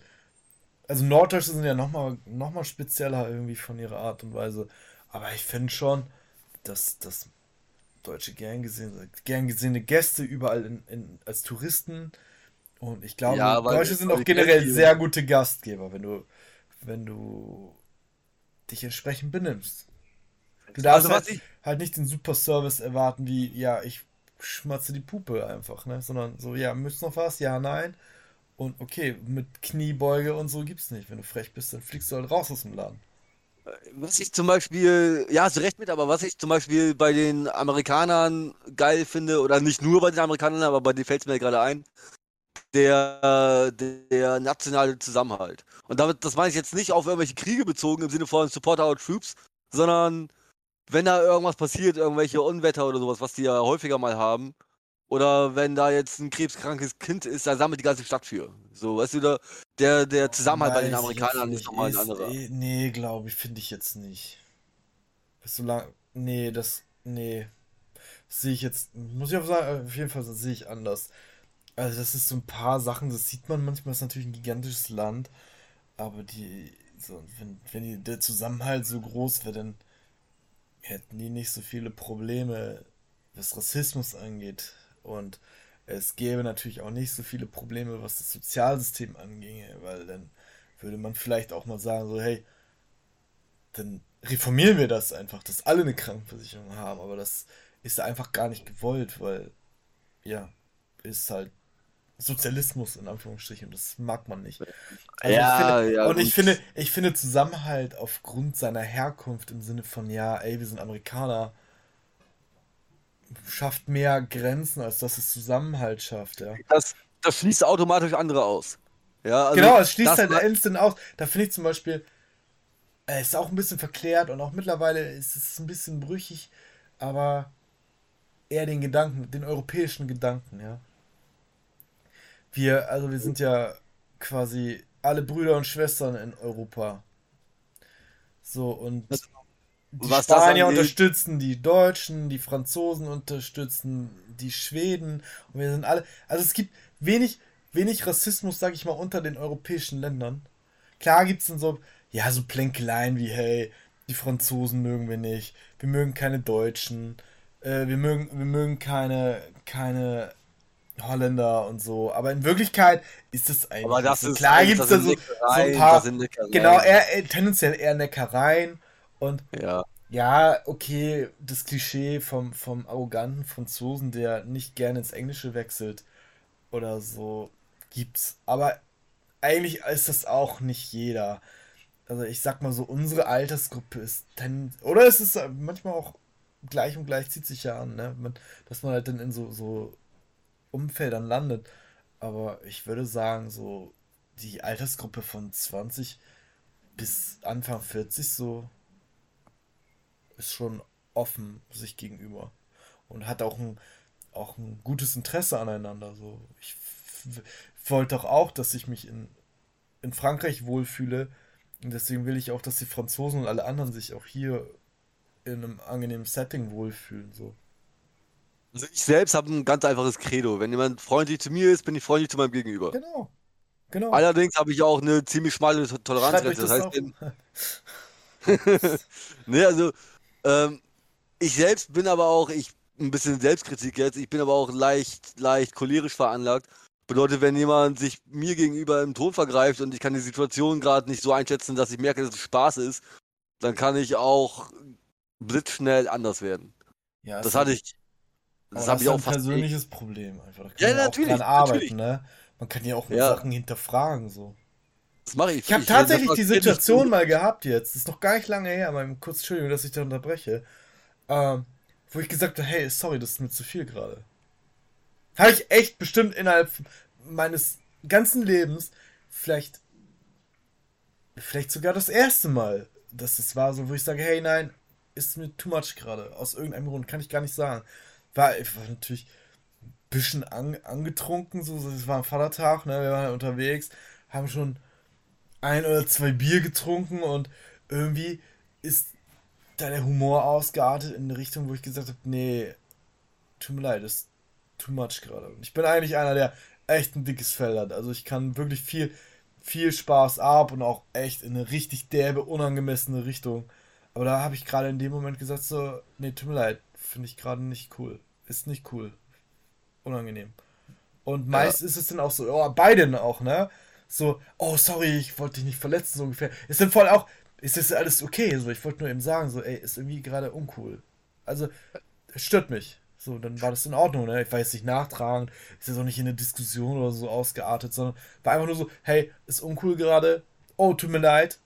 [0.87, 4.67] Also Norddeutsche sind ja nochmal noch mal spezieller irgendwie von ihrer Art und Weise.
[5.09, 6.07] Aber ich finde schon,
[6.63, 7.29] dass, dass
[8.11, 12.11] Deutsche gern gesehen gern gesehene Gäste überall in, in, als Touristen.
[12.79, 16.25] Und ich glaube, Ja, Deutsche sind auch generell Gäste- sehr gute Gastgeber, wenn du,
[16.81, 17.75] wenn du
[18.71, 19.87] dich entsprechend benimmst.
[20.73, 24.01] Du darfst Also was halt, ich- halt nicht den super Service erwarten, wie, ja, ich
[24.39, 26.01] schmatze die Puppe einfach, ne?
[26.01, 27.39] Sondern so, ja, müsst noch was?
[27.39, 27.95] Ja, nein.
[28.57, 31.09] Und okay, mit Kniebeuge und so gibt's nicht.
[31.11, 32.99] Wenn du frech bist, dann fliegst du halt raus aus dem Laden.
[33.93, 37.13] Was ich zum Beispiel, ja, hast du recht mit, aber was ich zum Beispiel bei
[37.13, 41.27] den Amerikanern geil finde, oder nicht nur bei den Amerikanern, aber bei denen fällt es
[41.27, 41.83] mir gerade ein,
[42.73, 45.65] der, der nationale Zusammenhalt.
[45.87, 48.79] Und damit, das meine ich jetzt nicht auf irgendwelche Kriege bezogen im Sinne von Support
[48.79, 49.33] Our Troops,
[49.73, 50.29] sondern
[50.89, 54.55] wenn da irgendwas passiert, irgendwelche Unwetter oder sowas, was die ja häufiger mal haben,
[55.09, 58.53] oder wenn da jetzt ein krebskrankes Kind ist, da sammelt die ganze Stadt für.
[58.73, 59.39] So, weißt du, da,
[59.79, 62.29] der, der Zusammenhalt bei den Weiß Amerikanern ist nochmal ein anderer.
[62.29, 64.37] eh- Nee, glaube ich, finde ich jetzt nicht.
[65.41, 65.93] Bist du lang.
[66.13, 66.83] Nee, das.
[67.03, 67.47] Nee.
[68.27, 68.93] Sehe ich jetzt.
[68.95, 71.09] Muss ich auch sagen, auf jeden Fall sehe ich anders.
[71.75, 74.89] Also, das ist so ein paar Sachen, das sieht man manchmal, ist natürlich ein gigantisches
[74.89, 75.29] Land.
[75.97, 76.71] Aber die.
[76.99, 79.75] So, wenn, wenn die, der Zusammenhalt so groß wäre, dann
[80.81, 82.83] hätten die nicht so viele Probleme,
[83.35, 84.73] was Rassismus angeht.
[85.09, 85.39] Und
[85.85, 90.31] es gäbe natürlich auch nicht so viele Probleme, was das Sozialsystem anginge, weil dann
[90.79, 92.45] würde man vielleicht auch mal sagen, so, hey,
[93.73, 97.45] dann reformieren wir das einfach, dass alle eine Krankenversicherung haben, aber das
[97.83, 99.51] ist einfach gar nicht gewollt, weil,
[100.23, 100.49] ja,
[101.03, 101.51] ist halt
[102.17, 103.67] Sozialismus in Anführungsstrichen.
[103.67, 104.63] Und das mag man nicht.
[105.21, 109.61] Also Ja, ich finde, ja, und ich finde, ich finde Zusammenhalt aufgrund seiner Herkunft im
[109.61, 111.53] Sinne von, ja, ey, wir sind Amerikaner,
[113.47, 116.55] schafft mehr Grenzen, als dass es Zusammenhalt schafft, ja.
[116.67, 118.77] das, das schließt automatisch andere aus.
[119.23, 120.95] Ja, also Genau, es schließt das halt instant aus.
[121.17, 122.05] Da finde ich zum Beispiel,
[123.07, 126.49] äh, ist auch ein bisschen verklärt und auch mittlerweile ist es ein bisschen brüchig,
[126.97, 127.51] aber
[128.49, 130.79] eher den Gedanken, den europäischen Gedanken, ja.
[132.51, 133.73] Wir, also wir sind ja
[134.19, 137.03] quasi alle Brüder und Schwestern in Europa.
[138.41, 139.27] So, und Also,
[139.91, 146.05] die was Spanier unterstützen die Deutschen, die Franzosen unterstützen die Schweden und wir sind alle,
[146.27, 147.39] also es gibt wenig,
[147.73, 150.41] wenig Rassismus, sag ich mal, unter den europäischen Ländern.
[150.99, 151.79] Klar gibt es dann so,
[152.11, 153.71] ja, so Plänkeleien wie, hey,
[154.07, 157.17] die Franzosen mögen wir nicht, wir mögen keine Deutschen,
[157.61, 160.33] äh, wir mögen, wir mögen keine, keine
[161.01, 162.11] Holländer und so.
[162.13, 163.85] Aber in Wirklichkeit ist es eigentlich.
[163.85, 164.31] Aber das so.
[164.31, 165.17] ist Klar gibt es da so, so
[165.47, 166.03] ein paar.
[166.51, 168.79] Genau, eher, äh, tendenziell eher Neckereien.
[169.19, 169.83] Und Ja.
[170.09, 176.05] ja, okay, das Klischee vom, vom arroganten Franzosen, der nicht gerne ins Englische wechselt
[176.71, 177.51] oder so,
[177.91, 178.37] gibt's.
[178.45, 178.79] Aber
[179.41, 181.41] eigentlich ist das auch nicht jeder.
[182.07, 186.15] Also ich sag mal so, unsere Altersgruppe ist dann, oder es ist manchmal auch
[186.69, 188.15] gleich und gleich zieht sich ja an, ne?
[188.19, 188.33] Man,
[188.67, 189.93] dass man halt dann in so, so
[190.71, 191.69] Umfeldern landet.
[192.19, 193.93] Aber ich würde sagen, so
[194.41, 196.19] die Altersgruppe von 20
[196.97, 198.69] bis Anfang 40 so
[200.39, 200.81] ist schon
[201.13, 202.51] offen sich gegenüber
[203.09, 203.77] und hat auch ein,
[204.31, 206.15] auch ein gutes Interesse aneinander.
[206.15, 206.39] So.
[206.61, 206.75] Ich
[207.85, 209.27] wollte doch auch, dass ich mich in,
[210.01, 211.29] in Frankreich wohlfühle.
[211.83, 214.65] Und deswegen will ich auch, dass die Franzosen und alle anderen sich auch hier
[215.45, 217.31] in einem angenehmen Setting wohlfühlen.
[217.33, 217.55] So.
[218.73, 220.59] Also ich selbst habe ein ganz einfaches Credo.
[220.59, 222.91] Wenn jemand freundlich zu mir ist, bin ich freundlich zu meinem Gegenüber.
[222.91, 223.29] Genau.
[223.91, 224.11] Genau.
[224.11, 226.61] Allerdings habe ich auch eine ziemlich schmale Toleranzgrenze.
[226.61, 226.93] Das heißt,
[229.47, 229.91] ne, also
[230.43, 230.81] ähm,
[231.39, 235.39] ich selbst bin aber auch, ich ein bisschen Selbstkritik jetzt, ich bin aber auch leicht,
[235.39, 236.67] leicht cholerisch veranlagt.
[237.07, 241.09] Bedeutet, wenn jemand sich mir gegenüber im Ton vergreift und ich kann die Situation gerade
[241.09, 243.03] nicht so einschätzen, dass ich merke, dass es Spaß ist,
[243.59, 244.69] dann kann ich auch
[245.39, 246.73] blitzschnell anders werden.
[247.23, 247.95] Ja, Das ist hatte halt- ich,
[248.71, 249.37] das das habe ist ich auch ein fast.
[249.37, 250.63] persönliches Problem einfach.
[250.65, 251.93] Da kann Ja, man ja auch natürlich, dran arbeiten, natürlich.
[251.93, 252.25] ne?
[252.59, 253.29] Man kann ja auch mit Ja.
[253.29, 254.55] Sachen hinterfragen, so.
[255.29, 255.59] Das mache ich.
[255.59, 257.91] Ich habe Ich- tatsächlich die Situation mal gehabt jetzt.
[257.93, 260.63] Das ist noch gar nicht lange her, mal kurz, Entschuldigung, dass ich da unterbreche.
[261.29, 261.65] Ähm,
[262.11, 264.23] wo ich gesagt habe, hey, sorry, das ist mir zu viel gerade.
[265.37, 266.71] Habe ich echt bestimmt innerhalb
[267.23, 267.77] meines
[268.07, 268.91] ganzen Lebens
[269.29, 269.79] vielleicht,
[271.37, 274.73] vielleicht sogar das erste Mal, dass es war, so wo ich sage, hey, nein,
[275.15, 276.35] ist mir too much gerade.
[276.37, 277.83] Aus irgendeinem Grund kann ich gar nicht sagen.
[278.35, 279.27] War, ich war natürlich
[279.83, 283.89] ein bisschen an, angetrunken, so, es war ein Vatertag, ne, wir waren halt unterwegs,
[284.29, 284.77] haben schon
[285.61, 287.49] ein oder zwei Bier getrunken und
[287.89, 288.39] irgendwie
[288.81, 289.07] ist
[289.77, 292.73] da der Humor ausgeartet in eine Richtung, wo ich gesagt habe, nee,
[293.59, 294.27] tut mir leid, das ist
[294.77, 295.47] too much gerade.
[295.47, 296.53] Und ich bin eigentlich einer, der
[296.87, 297.93] echt ein dickes Fell hat.
[297.93, 299.13] Also ich kann wirklich viel,
[299.61, 303.69] viel Spaß ab und auch echt in eine richtig derbe, unangemessene Richtung.
[304.13, 307.27] Aber da habe ich gerade in dem Moment gesagt, so, nee, tut mir leid, finde
[307.27, 308.19] ich gerade nicht cool.
[308.47, 309.13] Ist nicht cool.
[310.03, 310.51] Unangenehm.
[311.23, 313.69] Und meist ist es dann auch so, oh, beide auch, ne?
[314.11, 316.49] So, oh, sorry, ich wollte dich nicht verletzen, so ungefähr.
[316.67, 317.27] Ist dann voll auch,
[317.61, 318.57] ist das alles okay?
[318.57, 321.01] So, ich wollte nur eben sagen, so, ey, ist irgendwie gerade uncool.
[321.45, 321.69] Also,
[322.33, 322.99] es stört mich.
[323.19, 324.41] So, dann war das in Ordnung, ne?
[324.41, 327.93] Ich war jetzt nicht nachtragend, ist jetzt auch nicht in eine Diskussion oder so ausgeartet,
[327.93, 330.41] sondern war einfach nur so, hey, ist uncool gerade,
[330.77, 331.59] oh, tut mir leid,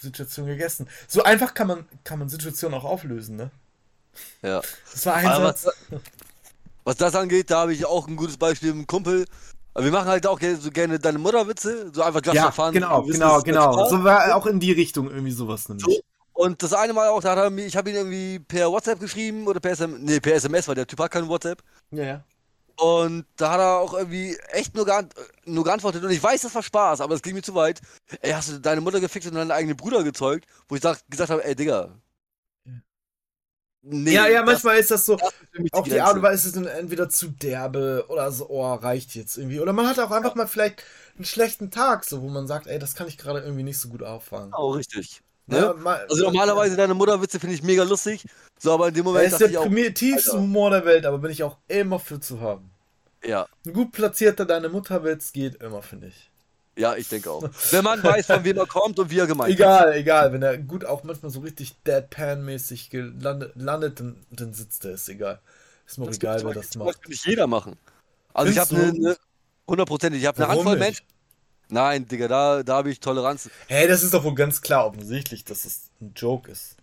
[0.00, 0.88] Situation gegessen.
[1.08, 3.50] So einfach kann man, kann man Situationen auch auflösen, ne?
[4.42, 4.62] Ja.
[4.92, 5.66] Das war ein Aber Satz.
[5.66, 6.00] was,
[6.84, 9.26] was das angeht, da habe ich auch ein gutes Beispiel mit einem Kumpel.
[9.74, 12.72] Aber wir machen halt auch so gerne deine Mutterwitze, so einfach just Ja, fun.
[12.72, 13.88] genau, wissen, genau, genau.
[13.88, 15.84] So war auch in die Richtung irgendwie sowas nämlich.
[15.84, 16.00] So.
[16.34, 19.00] Und das eine Mal auch, da hat er mir, ich habe ihn irgendwie per WhatsApp
[19.00, 21.62] geschrieben oder per SMS, nee, per SMS, weil der Typ hat kein WhatsApp.
[21.90, 22.24] Ja, ja.
[22.76, 25.14] Und da hat er auch irgendwie echt nur, geant
[25.44, 26.02] nur geantwortet.
[26.02, 27.80] Und ich weiß, das war Spaß, aber es ging mir zu weit.
[28.22, 30.46] Ey, hast du deine Mutter gefickt und deine eigenen Brüder gezeugt?
[30.68, 31.90] Wo ich sag, gesagt habe, ey, Digga.
[33.84, 33.88] Ja.
[33.90, 36.00] Nee, ja, ja, das- manchmal ist das so, das ist auf die.
[36.00, 39.60] Art und Weise ist es dann entweder zu derbe oder so, oh, reicht jetzt irgendwie.
[39.60, 40.84] Oder man hat auch einfach mal vielleicht
[41.16, 43.88] einen schlechten Tag, so, wo man sagt, ey, das kann ich gerade irgendwie nicht so
[43.88, 44.52] gut auffangen.
[44.52, 45.20] Genau, richtig.
[45.46, 45.58] Ne?
[45.58, 48.24] Ja, mal- Also normalerweise deine Mutterwitze finde ich mega lustig.
[48.58, 50.32] So, aber in dem Er Moment ist dachte der ich auch, primitivste.
[50.38, 52.70] Humor der Welt, aber bin ich auch immer für zu haben.
[53.24, 56.30] ja, Ein gut platzierter Deine Mutterwitz geht immer, finde ich.
[56.76, 57.42] Ja, ich denke auch.
[57.70, 59.58] Wenn man weiß, von wem er kommt und wie er gemeint ist.
[59.60, 60.32] Egal, egal.
[60.32, 65.08] Wenn er gut auch manchmal so richtig Deadpan-mäßig gelandet, landet, dann, dann sitzt er, ist
[65.08, 65.40] egal.
[65.86, 67.08] Ist mir Das egal, kann wer das macht.
[67.08, 67.76] nicht jeder machen.
[68.32, 69.16] Also ich Findest habe eine, eine
[69.68, 70.78] hundertprozentig, ich habe eine Handvoll?
[70.78, 71.06] Menschen.
[71.68, 73.50] Nein, Digga, da, da habe ich Toleranz.
[73.68, 76.76] Hey, das ist doch wohl ganz klar offensichtlich, dass es ein Joke ist.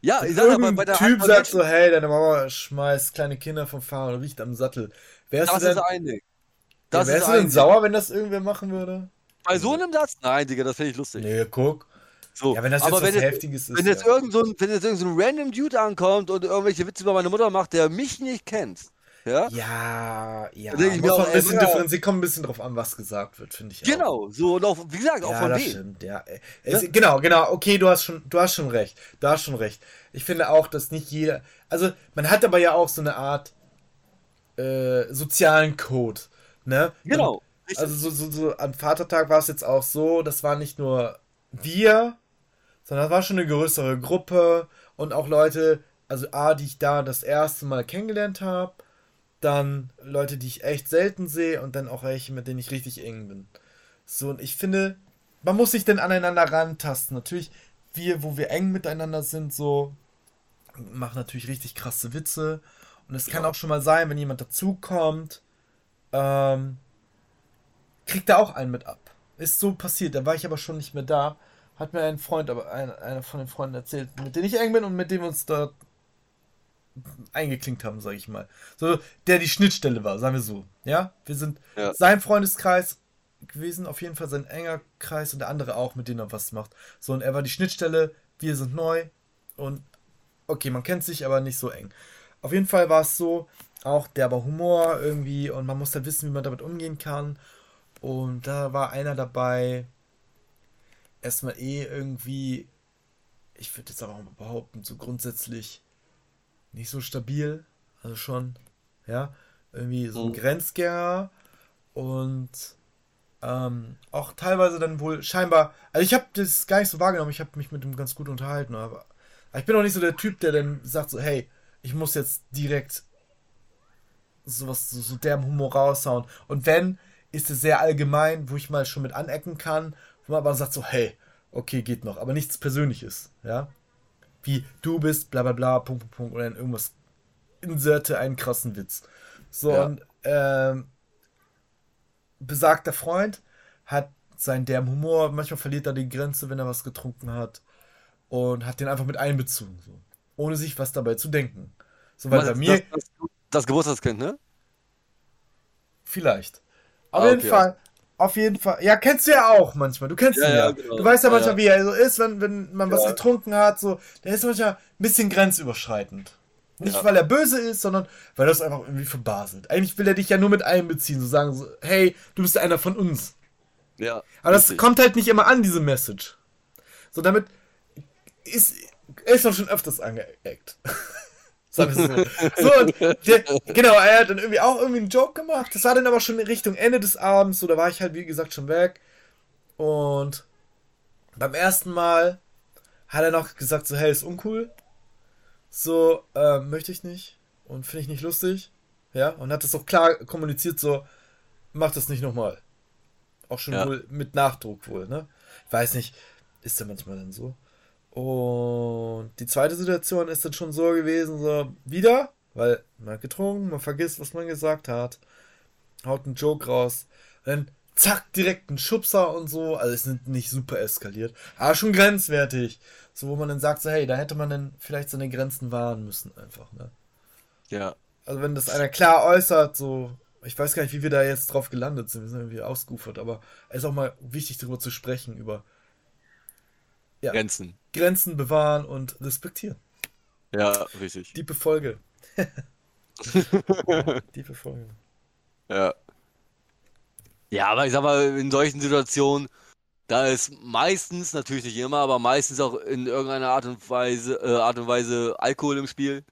[0.00, 3.66] Ja, ich sag aber bei der Typ sagt so, hey, deine Mama schmeißt kleine Kinder
[3.66, 4.92] vom Fahrrad und riecht am Sattel.
[5.30, 6.20] Wärst das du denn, ist ein Ding.
[6.92, 9.08] Ja, Das wärst ist du denn sauer, wenn das irgendwer machen würde?
[9.44, 10.16] Bei so einem Satz?
[10.22, 11.24] Nein, Digga, das finde ich lustig.
[11.24, 11.86] Nee, guck.
[12.34, 12.54] So.
[12.54, 13.78] Ja, wenn das jetzt aber was wenn jetzt, Heftiges ist.
[13.78, 14.14] wenn jetzt ja.
[14.14, 17.12] irgend so ein, wenn jetzt irgend so ein random Dude ankommt und irgendwelche Witze über
[17.12, 18.80] meine Mutter macht, der mich nicht kennt,
[19.24, 19.48] ja?
[19.50, 20.72] Ja, ja.
[20.74, 23.38] Ich muss mir auch, man ein bisschen differenzieren, kommt ein bisschen drauf an, was gesagt
[23.40, 23.86] wird, finde ich auch.
[23.86, 26.24] Genau, so und auch, wie gesagt, auch Ja, von das stimmt, ja.
[26.62, 28.96] Es, Genau, genau, okay, du hast schon, du hast schon recht.
[29.20, 29.82] Du hast schon recht.
[30.12, 31.42] Ich finde auch, dass nicht jeder.
[31.68, 33.52] Also, man hat aber ja auch so eine Art
[34.56, 36.20] äh, sozialen Code.
[36.68, 36.92] Ne?
[37.04, 37.42] Genau.
[37.66, 40.78] Man, also so, so, so am Vatertag war es jetzt auch so, das war nicht
[40.78, 41.18] nur
[41.52, 42.16] wir,
[42.84, 47.02] sondern das war schon eine größere Gruppe und auch Leute, also A, die ich da
[47.02, 48.72] das erste Mal kennengelernt habe
[49.40, 53.04] dann Leute, die ich echt selten sehe und dann auch welche, mit denen ich richtig
[53.04, 53.46] eng bin.
[54.04, 54.96] So, und ich finde,
[55.42, 57.14] man muss sich denn aneinander rantasten.
[57.14, 57.50] Natürlich,
[57.94, 59.94] wir, wo wir eng miteinander sind, so,
[60.90, 62.60] machen natürlich richtig krasse Witze.
[63.08, 65.42] Und es kann auch schon mal sein, wenn jemand dazukommt,
[66.12, 66.78] ähm,
[68.06, 68.98] kriegt er auch einen mit ab.
[69.36, 71.36] Ist so passiert, da war ich aber schon nicht mehr da.
[71.76, 74.72] Hat mir ein Freund, aber ein, einer von den Freunden erzählt, mit denen ich eng
[74.72, 75.74] bin und mit dem wir uns dort
[77.32, 78.48] eingeklinkt haben, sag ich mal.
[78.76, 80.64] So, der die Schnittstelle war, sagen wir so.
[80.84, 81.94] Ja, wir sind ja.
[81.94, 82.98] sein Freundeskreis
[83.46, 86.50] gewesen, auf jeden Fall sein enger Kreis und der andere auch, mit dem er was
[86.50, 86.74] macht.
[86.98, 89.04] So, und er war die Schnittstelle, wir sind neu
[89.56, 89.82] und
[90.48, 91.90] okay, man kennt sich, aber nicht so eng.
[92.40, 93.48] Auf jeden Fall war es so,
[93.84, 97.38] auch derber Humor irgendwie und man muss halt wissen, wie man damit umgehen kann.
[98.00, 99.86] Und da war einer dabei,
[101.22, 102.68] erstmal eh irgendwie,
[103.54, 105.82] ich würde jetzt aber auch mal behaupten, so grundsätzlich
[106.72, 107.64] nicht so stabil.
[108.02, 108.54] Also schon,
[109.06, 109.34] ja,
[109.72, 110.34] irgendwie so ein mhm.
[110.34, 111.30] Grenzgänger
[111.94, 112.76] und
[113.42, 117.40] ähm, auch teilweise dann wohl scheinbar, also ich habe das gar nicht so wahrgenommen, ich
[117.40, 119.04] habe mich mit ihm ganz gut unterhalten, aber,
[119.50, 121.48] aber ich bin auch nicht so der Typ, der dann sagt so, hey,
[121.82, 123.04] ich muss jetzt direkt
[124.48, 126.24] sowas, so, so derben Humor raushauen.
[126.46, 126.98] Und wenn,
[127.32, 129.94] ist es sehr allgemein, wo ich mal schon mit anecken kann,
[130.26, 131.16] wo man aber sagt so, hey,
[131.52, 133.68] okay, geht noch, aber nichts Persönliches, ja.
[134.42, 136.92] Wie du bist, bla bla bla, Punkt, Punkt, Punkt, oder irgendwas,
[137.60, 139.02] inserte einen krassen Witz.
[139.50, 139.84] So, ja.
[139.84, 140.88] und, ähm,
[142.40, 143.42] besagter Freund
[143.84, 147.62] hat seinen derben Humor, manchmal verliert er die Grenze, wenn er was getrunken hat
[148.28, 150.00] und hat den einfach mit einbezogen, so.
[150.36, 151.72] ohne sich was dabei zu denken.
[152.16, 152.80] So, weil bei mir.
[152.90, 154.38] Das, das, das Geburtstagskind, ne?
[156.04, 156.62] Vielleicht.
[157.10, 157.76] Auf ah, jeden okay, Fall.
[158.16, 158.78] Auf jeden Fall.
[158.82, 160.08] Ja, kennst du ja auch manchmal.
[160.08, 160.66] Du kennst ja, ihn ja.
[160.66, 160.96] ja genau.
[160.96, 163.78] Du weißt ja manchmal, ja, wie er so ist, wenn, wenn man was getrunken hat.
[163.78, 166.32] So, der ist manchmal ein bisschen grenzüberschreitend.
[166.80, 169.70] Nicht, weil er böse ist, sondern weil er es einfach irgendwie verbaselt.
[169.70, 172.78] Eigentlich will er dich ja nur mit einbeziehen, so sagen, so, hey, du bist einer
[172.78, 173.34] von uns.
[173.98, 174.22] Ja.
[174.42, 174.78] Aber das richtig.
[174.78, 176.38] kommt halt nicht immer an, diese Message.
[177.10, 177.46] So, damit
[178.44, 178.74] ist,
[179.24, 180.78] er ist doch schon öfters angeeckt.
[181.70, 182.06] Sag so.
[182.06, 185.74] so und der, genau, er hat dann irgendwie auch irgendwie einen Joke gemacht.
[185.74, 187.60] Das war dann aber schon in Richtung Ende des Abends.
[187.60, 189.00] So, da war ich halt, wie gesagt, schon weg.
[189.76, 190.44] Und
[191.36, 192.40] beim ersten Mal
[193.06, 194.70] hat er noch gesagt, so, hey, ist uncool.
[195.70, 197.38] So, äh, möchte ich nicht.
[197.64, 198.72] Und finde ich nicht lustig.
[199.12, 201.06] Ja, und hat das auch klar kommuniziert, so,
[201.72, 202.60] mach das nicht nochmal.
[203.48, 203.86] Auch schon ja.
[203.86, 205.26] wohl mit Nachdruck wohl, ne?
[205.66, 206.14] Ich weiß nicht,
[206.62, 207.54] ist ja manchmal dann so.
[208.10, 213.70] Und die zweite Situation ist dann schon so gewesen, so wieder, weil man hat getrunken,
[213.70, 215.18] man vergisst, was man gesagt hat,
[216.04, 217.06] haut einen Joke raus,
[217.44, 221.92] dann zack, direkt ein Schubser und so, also es ist nicht super eskaliert, aber schon
[221.92, 222.80] grenzwertig,
[223.12, 226.04] so wo man dann sagt, so hey, da hätte man dann vielleicht seine Grenzen wahren
[226.04, 226.90] müssen einfach, ne?
[227.68, 227.96] Ja.
[228.24, 230.10] Also wenn das einer klar äußert, so,
[230.44, 233.18] ich weiß gar nicht, wie wir da jetzt drauf gelandet sind, wir sind irgendwie ausgeufert,
[233.18, 235.64] aber es ist auch mal wichtig darüber zu sprechen, über
[237.20, 237.32] ja.
[237.32, 237.74] Grenzen.
[237.92, 239.76] Grenzen bewahren und respektieren.
[240.54, 241.32] Ja, richtig.
[241.34, 241.98] Diepe Folge.
[244.34, 244.88] Diepe Folge.
[245.68, 245.94] Ja.
[247.50, 249.48] Ja, aber ich sag mal, in solchen Situationen,
[250.06, 254.56] da ist meistens, natürlich nicht immer, aber meistens auch in irgendeiner Art und Weise, äh,
[254.56, 256.24] Art und Weise Alkohol im Spiel.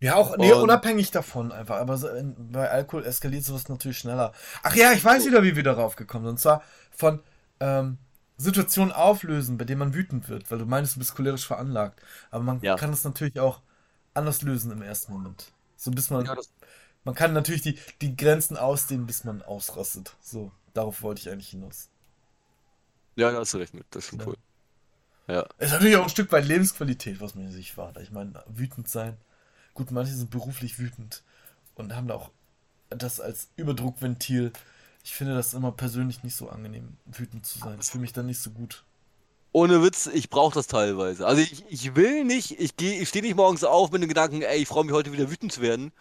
[0.00, 1.76] Ja, auch nee, unabhängig davon einfach.
[1.76, 4.32] Aber so in, bei Alkohol eskaliert sowas natürlich schneller.
[4.62, 6.32] Ach ja, ich weiß wieder, wie wir darauf gekommen sind.
[6.32, 7.22] Und zwar von
[7.60, 7.98] ähm,
[8.40, 12.00] Situationen auflösen, bei denen man wütend wird, weil du meinst, du bist cholerisch veranlagt.
[12.30, 12.76] Aber man ja.
[12.76, 13.60] kann es natürlich auch
[14.14, 15.52] anders lösen im ersten Moment.
[15.76, 16.24] So bis man.
[16.24, 16.36] Ja,
[17.04, 20.16] man kann natürlich die, die Grenzen ausdehnen, bis man ausrastet.
[20.20, 21.88] So, darauf wollte ich eigentlich hinaus.
[23.16, 24.26] Ja, da hast du recht mit, das ist schon ja.
[24.26, 24.36] cool.
[25.26, 25.46] Ja.
[25.58, 27.96] Es ist natürlich auch ein Stück weit Lebensqualität, was man sich war.
[27.98, 29.16] Ich meine, wütend sein.
[29.74, 31.22] Gut, manche sind beruflich wütend
[31.74, 32.30] und haben da auch
[32.88, 34.52] das als Überdruckventil
[35.02, 37.78] ich finde das immer persönlich nicht so angenehm, wütend zu sein.
[37.80, 38.84] Ich fühle mich dann nicht so gut.
[39.52, 41.26] Ohne Witz, ich brauche das teilweise.
[41.26, 44.58] Also ich, ich will nicht, ich, ich stehe nicht morgens auf mit dem Gedanken, ey,
[44.62, 45.92] ich freue mich heute wieder wütend zu werden.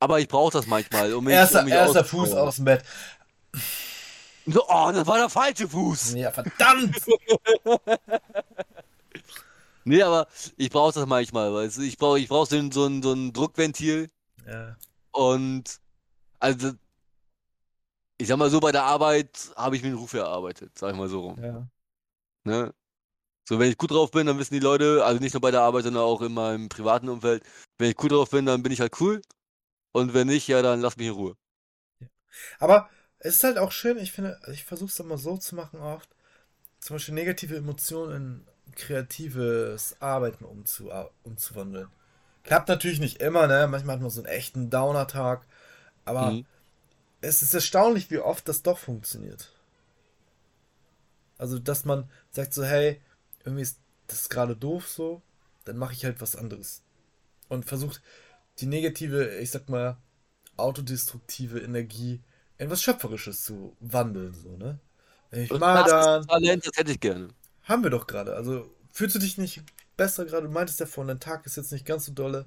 [0.00, 1.12] Aber ich brauche das manchmal.
[1.14, 2.82] Um mich, erster um mich erster Fuß aus dem Bett.
[4.46, 6.14] So, oh, das war der falsche Fuß.
[6.14, 6.96] Ja, verdammt!
[9.84, 11.82] nee, aber ich brauche das manchmal, weißt du?
[11.82, 14.10] Ich brauche ich brauch so, ein, so, ein, so ein Druckventil.
[14.46, 14.76] Ja.
[15.12, 15.80] Und
[16.40, 16.72] also
[18.18, 20.96] ich sag mal so, bei der Arbeit habe ich mir einen Ruf erarbeitet, sag ich
[20.96, 21.42] mal so rum.
[21.42, 21.66] Ja.
[22.44, 22.74] Ne?
[23.48, 25.60] So, wenn ich gut drauf bin, dann wissen die Leute, also nicht nur bei der
[25.60, 27.42] Arbeit, sondern auch in meinem privaten Umfeld,
[27.78, 29.20] wenn ich gut drauf bin, dann bin ich halt cool.
[29.92, 31.36] Und wenn nicht, ja, dann lass mich in Ruhe.
[32.00, 32.06] Ja.
[32.58, 32.88] Aber
[33.18, 36.08] es ist halt auch schön, ich finde, ich versuche es immer so zu machen oft,
[36.80, 40.90] zum Beispiel negative Emotionen in kreatives Arbeiten umzu,
[41.22, 41.88] umzuwandeln.
[42.44, 43.66] Klappt natürlich nicht immer, ne?
[43.68, 45.46] Manchmal hat man so einen echten Downer-Tag.
[46.04, 46.46] Aber mhm.
[47.24, 49.52] Es ist erstaunlich, wie oft das doch funktioniert.
[51.38, 53.00] Also, dass man sagt so, hey,
[53.44, 55.22] irgendwie ist das gerade doof so,
[55.64, 56.82] dann mache ich halt was anderes.
[57.48, 58.02] Und versucht
[58.58, 59.96] die negative, ich sag mal,
[60.56, 62.20] autodestruktive Energie
[62.58, 64.78] in was Schöpferisches zu wandeln, so, ne?
[65.32, 66.26] Ich mal dann.
[66.26, 67.28] Talent, das hätte ich gerne.
[67.64, 68.36] Haben wir doch gerade.
[68.36, 69.62] Also, fühlst du dich nicht
[69.96, 70.46] besser gerade?
[70.46, 72.46] Du meintest ja vorhin, dein Tag ist jetzt nicht ganz so dolle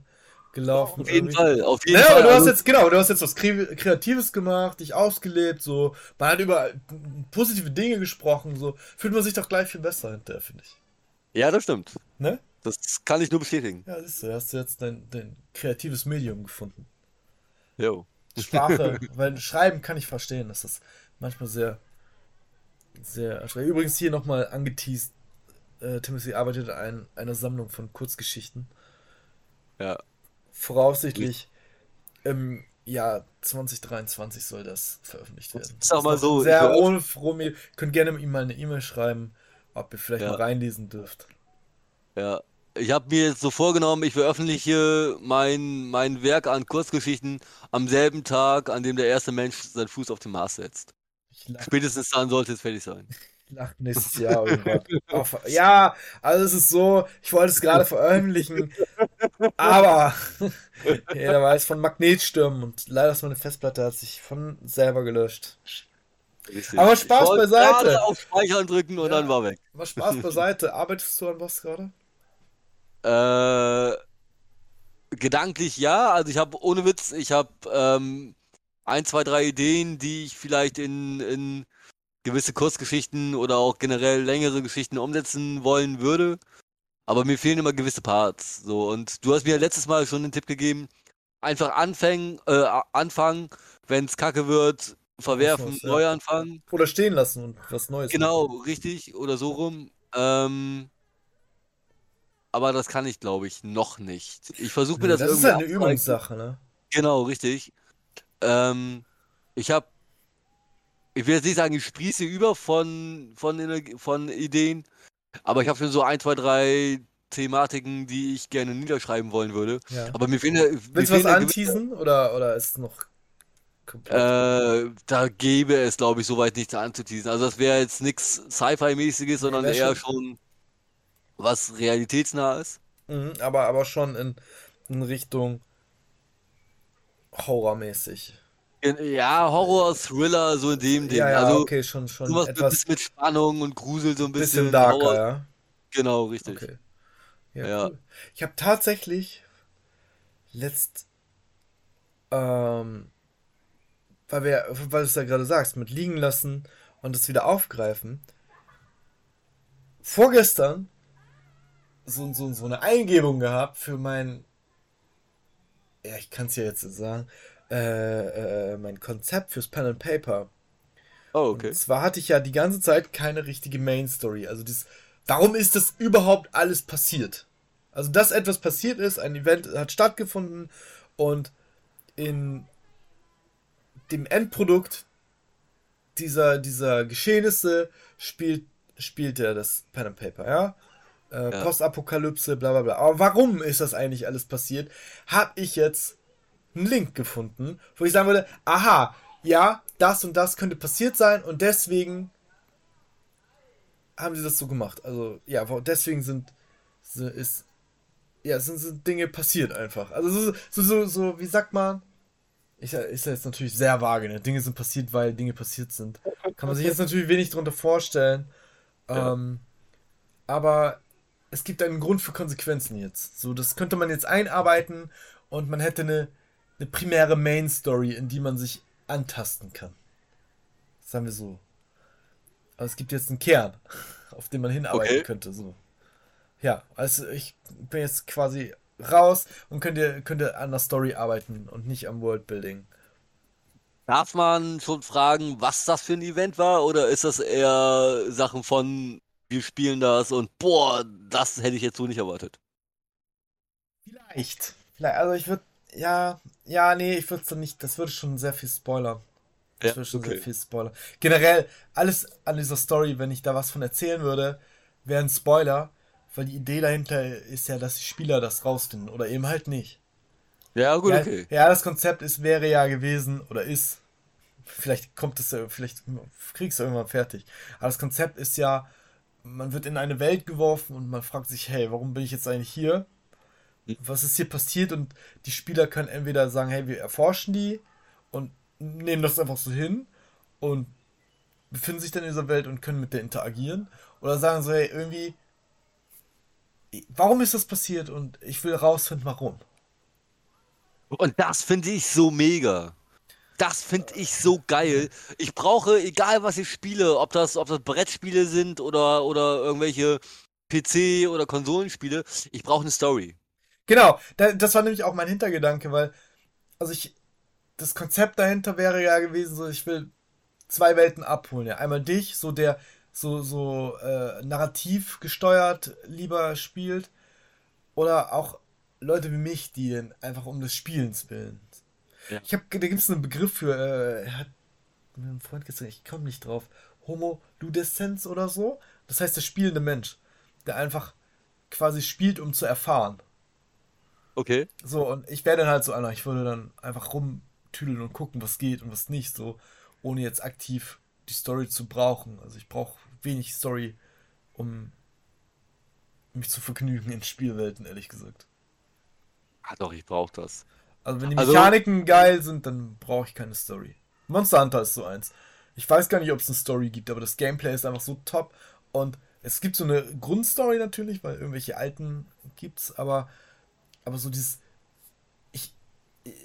[0.57, 1.01] gelaufen.
[1.01, 1.35] Auf jeden irgendwie.
[1.35, 2.23] Fall, auf jeden ja, Fall.
[2.23, 5.95] Du hast also jetzt, genau, du hast jetzt was Kreatives gemacht, dich ausgelebt, so.
[6.17, 6.71] Man hat über
[7.29, 8.75] positive Dinge gesprochen, so.
[8.97, 10.75] Fühlt man sich doch gleich viel besser hinterher, finde ich.
[11.33, 11.95] Ja, das stimmt.
[12.17, 12.39] Ne?
[12.63, 13.83] Das kann ich nur bestätigen.
[13.85, 16.87] Ja, siehst du, hast du jetzt dein, dein kreatives Medium gefunden.
[17.77, 18.07] Jo.
[18.35, 20.81] Sprache, weil Schreiben kann ich verstehen, dass das
[21.19, 21.77] manchmal sehr,
[23.01, 23.63] sehr schwer.
[23.63, 25.13] Übrigens hier nochmal angeteased,
[25.81, 28.67] äh, Timothy arbeitet an einer Sammlung von Kurzgeschichten.
[29.79, 29.99] Ja.
[30.59, 31.49] Voraussichtlich
[32.23, 35.75] im Jahr 2023 soll das veröffentlicht werden.
[35.79, 36.41] Sag mal so.
[36.41, 37.53] Sehr ohne Romy.
[37.75, 39.33] Könnt gerne ihm mal eine E-Mail schreiben,
[39.73, 40.31] ob ihr vielleicht ja.
[40.31, 41.27] mal reinlesen dürft.
[42.15, 42.41] Ja.
[42.75, 47.39] Ich habe mir jetzt so vorgenommen, ich veröffentliche mein, mein Werk an Kurzgeschichten
[47.71, 50.93] am selben Tag, an dem der erste Mensch seinen Fuß auf den Mars setzt.
[51.59, 53.07] Spätestens dann sollte es fertig sein.
[53.49, 54.81] Nach nächstes Jahr irgendwann.
[55.47, 58.71] ja, also es ist so, ich wollte es gerade veröffentlichen,
[59.57, 60.13] aber
[61.13, 65.57] jeder weiß von Magnetstürmen und leider ist meine Festplatte hat sich von selber gelöscht.
[66.47, 66.79] Richtig.
[66.79, 68.03] Aber Spaß ich beiseite.
[68.03, 69.59] auf Speichern drücken und ja, dann war weg.
[69.73, 70.73] Aber Spaß beiseite.
[70.73, 71.91] Arbeitest du an was gerade?
[73.03, 73.97] Äh,
[75.15, 76.11] gedanklich ja.
[76.11, 78.35] Also ich habe ohne Witz, ich habe ähm,
[78.85, 81.65] ein, zwei, drei Ideen, die ich vielleicht in, in
[82.23, 86.37] gewisse Kurzgeschichten oder auch generell längere Geschichten umsetzen wollen würde.
[87.07, 88.61] Aber mir fehlen immer gewisse Parts.
[88.63, 90.87] So, und du hast mir letztes Mal schon den Tipp gegeben,
[91.41, 93.49] einfach anfangen, äh, anfangen,
[93.87, 96.61] wenn es kacke wird, verwerfen, was, neu anfangen.
[96.69, 98.11] Oder stehen lassen und was Neues.
[98.11, 98.61] Genau, machen.
[98.65, 99.89] richtig, oder so rum.
[100.13, 100.89] Ähm,
[102.51, 104.53] aber das kann ich, glaube ich, noch nicht.
[104.59, 105.47] Ich versuche mir das, das irgendwie.
[105.47, 106.57] Das ist eine Übungssache, ne?
[106.91, 107.73] Genau, richtig.
[108.41, 109.05] Ähm,
[109.55, 109.87] ich habe
[111.17, 114.83] ich will jetzt nicht sagen, ich sprieße über von, von, von Ideen,
[115.43, 119.79] aber ich habe schon so ein, zwei, drei Thematiken, die ich gerne niederschreiben wollen würde.
[119.89, 120.07] Ja.
[120.13, 120.81] Aber mir fehlen.
[120.93, 122.95] Willst du was anteasen oder, oder ist es noch
[123.85, 124.15] komplett?
[124.15, 127.29] Äh, da gäbe es, glaube ich, soweit nichts anzuteasen.
[127.31, 130.13] Also, das wäre jetzt nichts Sci-Fi-mäßiges, sondern ja, eher schon...
[130.13, 130.39] schon
[131.39, 132.79] was realitätsnah ist.
[133.07, 134.35] Mhm, aber, aber schon in,
[134.89, 135.61] in Richtung
[137.31, 138.33] Horrormäßig.
[138.95, 141.17] Ja, Horror, Thriller, so in dem Ding.
[141.17, 142.27] Ja, ja, also, okay, schon, schon.
[142.27, 144.65] Sowas etwas mit Spannung und Grusel, so ein bisschen.
[144.65, 145.15] Bisschen darker, Horror.
[145.15, 145.45] ja.
[145.91, 146.61] Genau, richtig.
[146.61, 146.77] Okay.
[147.53, 147.85] Ja, ja.
[147.87, 147.97] Cool.
[148.35, 149.43] Ich habe tatsächlich
[150.53, 151.07] letzt,
[152.31, 153.09] ähm,
[154.29, 156.63] weil wir, weil du es ja gerade sagst, mit liegen lassen
[157.01, 158.21] und es wieder aufgreifen.
[160.01, 160.89] Vorgestern
[162.05, 164.45] so, so, so eine Eingebung gehabt für mein,
[166.05, 167.27] ja, ich kann es ja jetzt sagen,
[167.69, 170.49] äh, äh, mein Konzept fürs Pen and Paper.
[171.33, 171.67] Oh, okay.
[171.67, 174.47] Und zwar hatte ich ja die ganze Zeit keine richtige Main Story.
[174.47, 174.85] Also das,
[175.25, 177.45] warum ist das überhaupt alles passiert?
[177.91, 180.69] Also dass etwas passiert ist, ein Event hat stattgefunden
[181.15, 181.51] und
[182.15, 182.65] in
[184.11, 185.05] dem Endprodukt
[186.17, 188.65] dieser, dieser Geschehnisse spielt,
[188.97, 190.75] spielt er das Pen and Paper, ja?
[191.31, 191.63] Äh, ja.
[191.63, 192.95] Postapokalypse, bla bla bla.
[192.95, 194.89] Aber warum ist das eigentlich alles passiert?
[195.27, 196.17] Hab ich jetzt
[196.77, 201.43] einen Link gefunden, wo ich sagen würde, aha, ja, das und das könnte passiert sein
[201.43, 202.29] und deswegen
[204.17, 205.05] haben sie das so gemacht.
[205.05, 206.53] Also, ja, deswegen sind,
[207.15, 207.65] ist,
[208.43, 210.11] ja, sind, sind Dinge passiert einfach.
[210.11, 212.01] Also, so, so, so, so wie sagt man,
[212.79, 214.39] ich, ist ja jetzt natürlich sehr vage, ne?
[214.39, 216.19] Dinge sind passiert, weil Dinge passiert sind.
[216.55, 218.47] Kann man sich jetzt natürlich wenig darunter vorstellen.
[219.09, 219.33] Ja.
[219.33, 219.59] Ähm,
[220.45, 221.01] aber
[221.49, 223.39] es gibt einen Grund für Konsequenzen jetzt.
[223.39, 225.09] So, das könnte man jetzt einarbeiten
[225.49, 226.27] und man hätte eine
[226.79, 229.93] eine primäre Main Story, in die man sich antasten kann.
[231.05, 231.59] Sagen wir so.
[232.75, 233.73] Aber es gibt jetzt einen Kern,
[234.31, 235.23] auf den man hinarbeiten okay.
[235.23, 235.53] könnte.
[235.53, 235.73] So.
[236.61, 237.55] Ja, also ich
[237.89, 242.85] bin jetzt quasi raus und könnte, könnte an der Story arbeiten und nicht am Worldbuilding.
[244.05, 246.85] Darf man schon fragen, was das für ein Event war?
[246.85, 251.97] Oder ist das eher Sachen von, wir spielen das und boah, das hätte ich jetzt
[251.97, 252.59] so nicht erwartet?
[254.03, 254.75] Vielleicht.
[254.95, 255.15] Vielleicht.
[255.17, 255.63] Also ich würde
[255.95, 259.21] ja, ja, nee, ich würde es nicht, das würde schon sehr viel spoilern.
[259.79, 260.29] Das ja, würde schon okay.
[260.31, 260.93] sehr viel spoilern.
[261.19, 264.59] Generell, alles an dieser Story, wenn ich da was von erzählen würde,
[265.03, 265.91] wäre ein Spoiler,
[266.35, 269.99] weil die Idee dahinter ist ja, dass die Spieler das rausfinden oder eben halt nicht.
[270.75, 271.47] Ja, gut, Ja, okay.
[271.49, 273.99] ja, das Konzept ist, wäre ja gewesen oder ist,
[274.65, 276.03] vielleicht kommt es, vielleicht
[276.53, 277.45] kriegst du irgendwann fertig.
[277.79, 278.87] Aber das Konzept ist ja,
[279.43, 282.47] man wird in eine Welt geworfen und man fragt sich, hey, warum bin ich jetzt
[282.47, 283.07] eigentlich hier?
[284.01, 284.91] Was ist hier passiert?
[284.91, 285.13] Und
[285.45, 287.79] die Spieler können entweder sagen, hey, wir erforschen die
[288.31, 290.07] und nehmen das einfach so hin
[290.59, 290.87] und
[291.71, 293.87] befinden sich dann in dieser Welt und können mit der interagieren.
[294.21, 295.33] Oder sagen so, hey, irgendwie,
[297.09, 298.09] warum ist das passiert?
[298.09, 299.59] Und ich will rausfinden, warum.
[301.09, 302.93] Und das finde ich so mega.
[303.57, 305.09] Das finde ich so geil.
[305.37, 310.19] Ich brauche, egal was ich spiele, ob das, ob das Brettspiele sind oder, oder irgendwelche
[310.71, 313.35] PC- oder Konsolenspiele, ich brauche eine Story.
[313.87, 316.13] Genau, da, das war nämlich auch mein Hintergedanke, weil,
[316.77, 317.15] also ich,
[317.77, 320.11] das Konzept dahinter wäre ja gewesen, so ich will
[320.67, 321.67] zwei Welten abholen.
[321.67, 321.77] Ja.
[321.77, 322.79] Einmal dich, so der
[323.11, 327.09] so, so äh, narrativ gesteuert lieber spielt,
[327.95, 328.59] oder auch
[328.99, 331.59] Leute wie mich, die dann einfach um des Spielens willen.
[332.29, 332.39] Ja.
[332.43, 334.47] Ich habe, da gibt es einen Begriff für, äh, er hat
[335.15, 336.69] mir ein Freund gesagt, ich komme nicht drauf,
[337.07, 338.79] Homo Ludescens oder so.
[339.07, 340.17] Das heißt der spielende Mensch,
[340.67, 341.15] der einfach
[341.71, 343.17] quasi spielt, um zu erfahren.
[344.37, 344.67] Okay.
[344.83, 348.39] So, und ich wäre dann halt so einer, ich würde dann einfach rumtüdeln und gucken,
[348.39, 349.57] was geht und was nicht, so,
[350.03, 352.39] ohne jetzt aktiv die Story zu brauchen.
[352.43, 353.95] Also ich brauche wenig Story,
[354.53, 354.91] um
[356.33, 358.45] mich zu vergnügen in Spielwelten, ehrlich gesagt.
[359.63, 360.67] Ah, doch, ich brauche das.
[361.03, 363.95] Also wenn die Also- Mechaniken geil sind, dann brauche ich keine Story.
[364.27, 365.33] Monster Hunter ist so eins.
[365.75, 368.21] Ich weiß gar nicht, ob es eine Story gibt, aber das Gameplay ist einfach so
[368.23, 368.53] top.
[368.91, 373.29] Und es gibt so eine Grundstory natürlich, weil irgendwelche alten gibt's, aber,
[374.07, 374.59] aber so dieses.
[375.51, 375.73] Ich.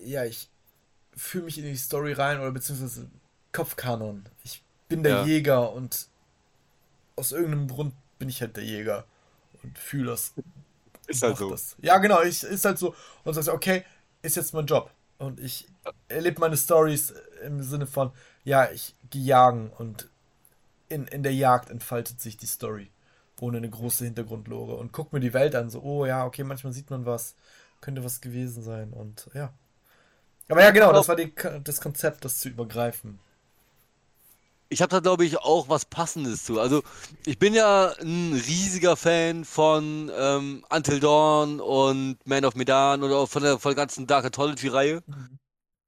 [0.05, 0.51] Ja, ich
[1.17, 3.11] fühle mich in die Story rein oder beziehungsweise
[3.53, 4.27] Kopfkanon.
[4.45, 5.27] Ich bin der Ja.
[5.27, 6.09] Jäger und
[7.17, 9.05] aus irgendeinem Grund bin ich halt der Jäger
[9.63, 10.35] und fühle das
[11.07, 11.51] Ist halt so.
[11.51, 11.77] das.
[11.83, 12.95] Ja, genau, ich, ist halt so.
[13.25, 13.85] Und sagst, okay,
[14.23, 14.91] ist jetzt mein Job.
[15.19, 15.69] Und ich
[16.09, 17.13] erlebe meine Stories
[17.45, 18.13] im Sinne von,
[18.45, 20.09] ja, ich gehe jagen und
[20.89, 22.91] in, in der Jagd entfaltet sich die Story.
[23.41, 24.77] Ohne eine große Hintergrundlore.
[24.77, 27.35] Und guck mir die Welt an, so, oh ja, okay, manchmal sieht man was,
[27.83, 28.93] könnte was gewesen sein.
[28.93, 29.53] Und ja.
[30.49, 31.33] Aber ja, genau, das war die,
[31.65, 33.19] das Konzept, das zu übergreifen.
[34.71, 36.59] Ich habe da, glaube ich, auch was Passendes zu.
[36.59, 36.83] Also,
[37.27, 43.17] ich bin ja ein riesiger Fan von ähm, Until Dawn und Man of Medan oder
[43.17, 45.03] auch von der, von der ganzen Dark Anthology-Reihe.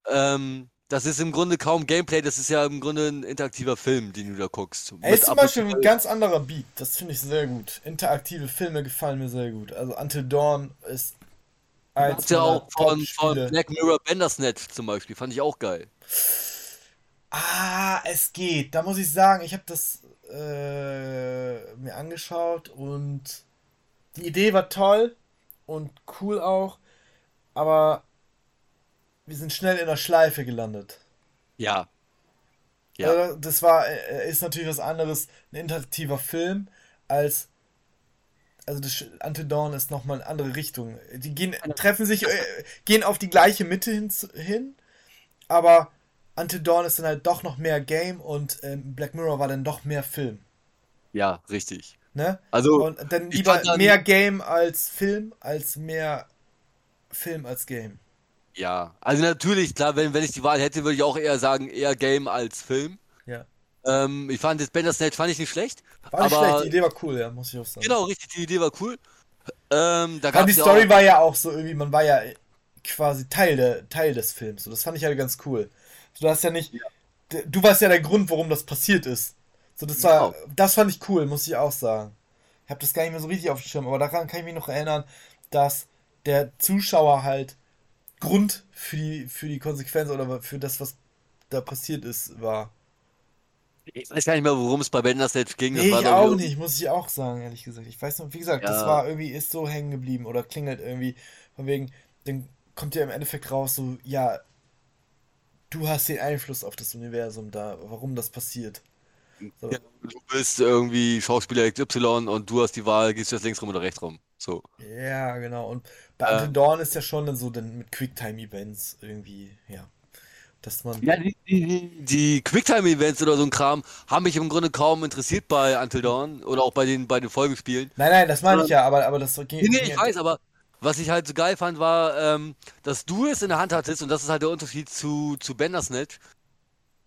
[0.06, 4.12] Ähm, das ist im Grunde kaum Gameplay, das ist ja im Grunde ein interaktiver Film,
[4.12, 4.92] den du da guckst.
[5.00, 6.66] Er ist zum Beispiel ein ganz anderer Beat.
[6.76, 7.80] Das finde ich sehr gut.
[7.84, 9.72] Interaktive Filme gefallen mir sehr gut.
[9.72, 11.16] Also Until Dawn ist
[11.94, 13.48] Hast ja auch von, von.
[13.48, 15.86] Black Mirror Bandersnatch zum Beispiel, fand ich auch geil.
[17.30, 18.74] Ah, es geht.
[18.74, 23.44] Da muss ich sagen, ich habe das äh, mir angeschaut und
[24.16, 25.16] die Idee war toll
[25.66, 25.90] und
[26.20, 26.78] cool auch,
[27.54, 28.04] aber
[29.26, 31.00] wir sind schnell in der Schleife gelandet.
[31.56, 31.88] Ja.
[32.96, 33.10] Ja.
[33.10, 36.68] Also das war, äh, ist natürlich was anderes, ein interaktiver Film,
[37.08, 37.48] als,
[38.66, 40.98] also das Until Dawn ist nochmal eine andere Richtung.
[41.14, 42.28] Die gehen, treffen sich, äh,
[42.84, 44.74] gehen auf die gleiche Mitte hin, hin
[45.48, 45.90] aber
[46.36, 49.64] Until Dawn ist dann halt doch noch mehr Game und ähm, Black Mirror war dann
[49.64, 50.38] doch mehr Film.
[51.12, 51.98] Ja, richtig.
[52.14, 52.38] Ne?
[52.50, 56.26] Also, Und dann lieber dann- mehr Game als Film, als mehr
[57.10, 57.98] Film als Game.
[58.54, 58.94] ja.
[59.00, 61.94] Also natürlich, klar, wenn, wenn ich die Wahl hätte, würde ich auch eher sagen, eher
[61.96, 62.98] Game als Film.
[63.26, 63.44] Ja.
[63.86, 65.82] Ähm, ich fand das Bandersnatch fand ich nicht schlecht.
[66.10, 67.94] War nicht aber schlecht, die Idee war cool, ja, muss ich auch sagen.
[67.94, 68.98] genau, richtig, die Idee war cool.
[69.72, 72.20] Ähm, da Aber die ja Story auch, war ja auch so irgendwie, man war ja
[72.82, 74.64] quasi Teil, der, Teil des Films.
[74.64, 75.70] So, das fand ich halt ganz cool.
[76.14, 76.74] So, du hast ja nicht.
[77.32, 79.36] d- Du warst ja der Grund, warum das passiert ist.
[79.74, 80.28] So, das war.
[80.28, 80.34] Genau.
[80.56, 82.16] Das fand ich cool, muss ich auch sagen.
[82.66, 84.46] Ich habe das gar nicht mehr so richtig auf dem Schirm, aber daran kann ich
[84.46, 85.04] mich noch erinnern,
[85.50, 85.86] dass
[86.26, 87.56] der Zuschauer halt
[88.20, 90.96] Grund für die, für die Konsequenz oder für das, was
[91.50, 92.72] da passiert ist, war.
[93.92, 95.74] Ich weiß gar nicht mehr, worum es bei Bandersnatch ging.
[95.74, 97.86] Das Nee, ich auch nicht, muss ich auch sagen, ehrlich gesagt.
[97.86, 98.86] Ich weiß noch, wie gesagt, das Ja.
[98.86, 101.16] war irgendwie, ist so hängen geblieben oder klingelt irgendwie.
[101.56, 101.92] Von wegen,
[102.24, 104.40] dann kommt ja im Endeffekt raus, so, ja,
[105.70, 108.82] du hast den Einfluss auf das Universum da, warum das passiert.
[109.60, 109.70] So.
[109.70, 113.60] Ja, du bist irgendwie Schauspieler XY und du hast die Wahl, gehst du jetzt links
[113.62, 114.18] rum oder rechts rum.
[114.38, 114.62] So.
[114.78, 115.70] Ja, genau.
[115.70, 116.34] Und bei Äh.
[116.34, 119.88] Until Dawn ist ja schon dann so dann mit Quicktime-Events irgendwie, ja.
[120.64, 121.02] Dass man.
[121.02, 125.46] Ja, die, die, die Quicktime-Events oder so ein Kram haben mich im Grunde kaum interessiert
[125.46, 127.90] bei Until Dawn oder auch bei den, bei den Folgespielen.
[127.96, 129.60] Nein, nein, das meine ich ja, aber, aber das ging.
[129.60, 130.38] Nee, nee, ich weiß, aber
[130.80, 134.02] was ich halt so geil fand, war, ähm, dass du es in der Hand hattest,
[134.02, 136.18] und das ist halt der Unterschied zu, zu Bandersnatch.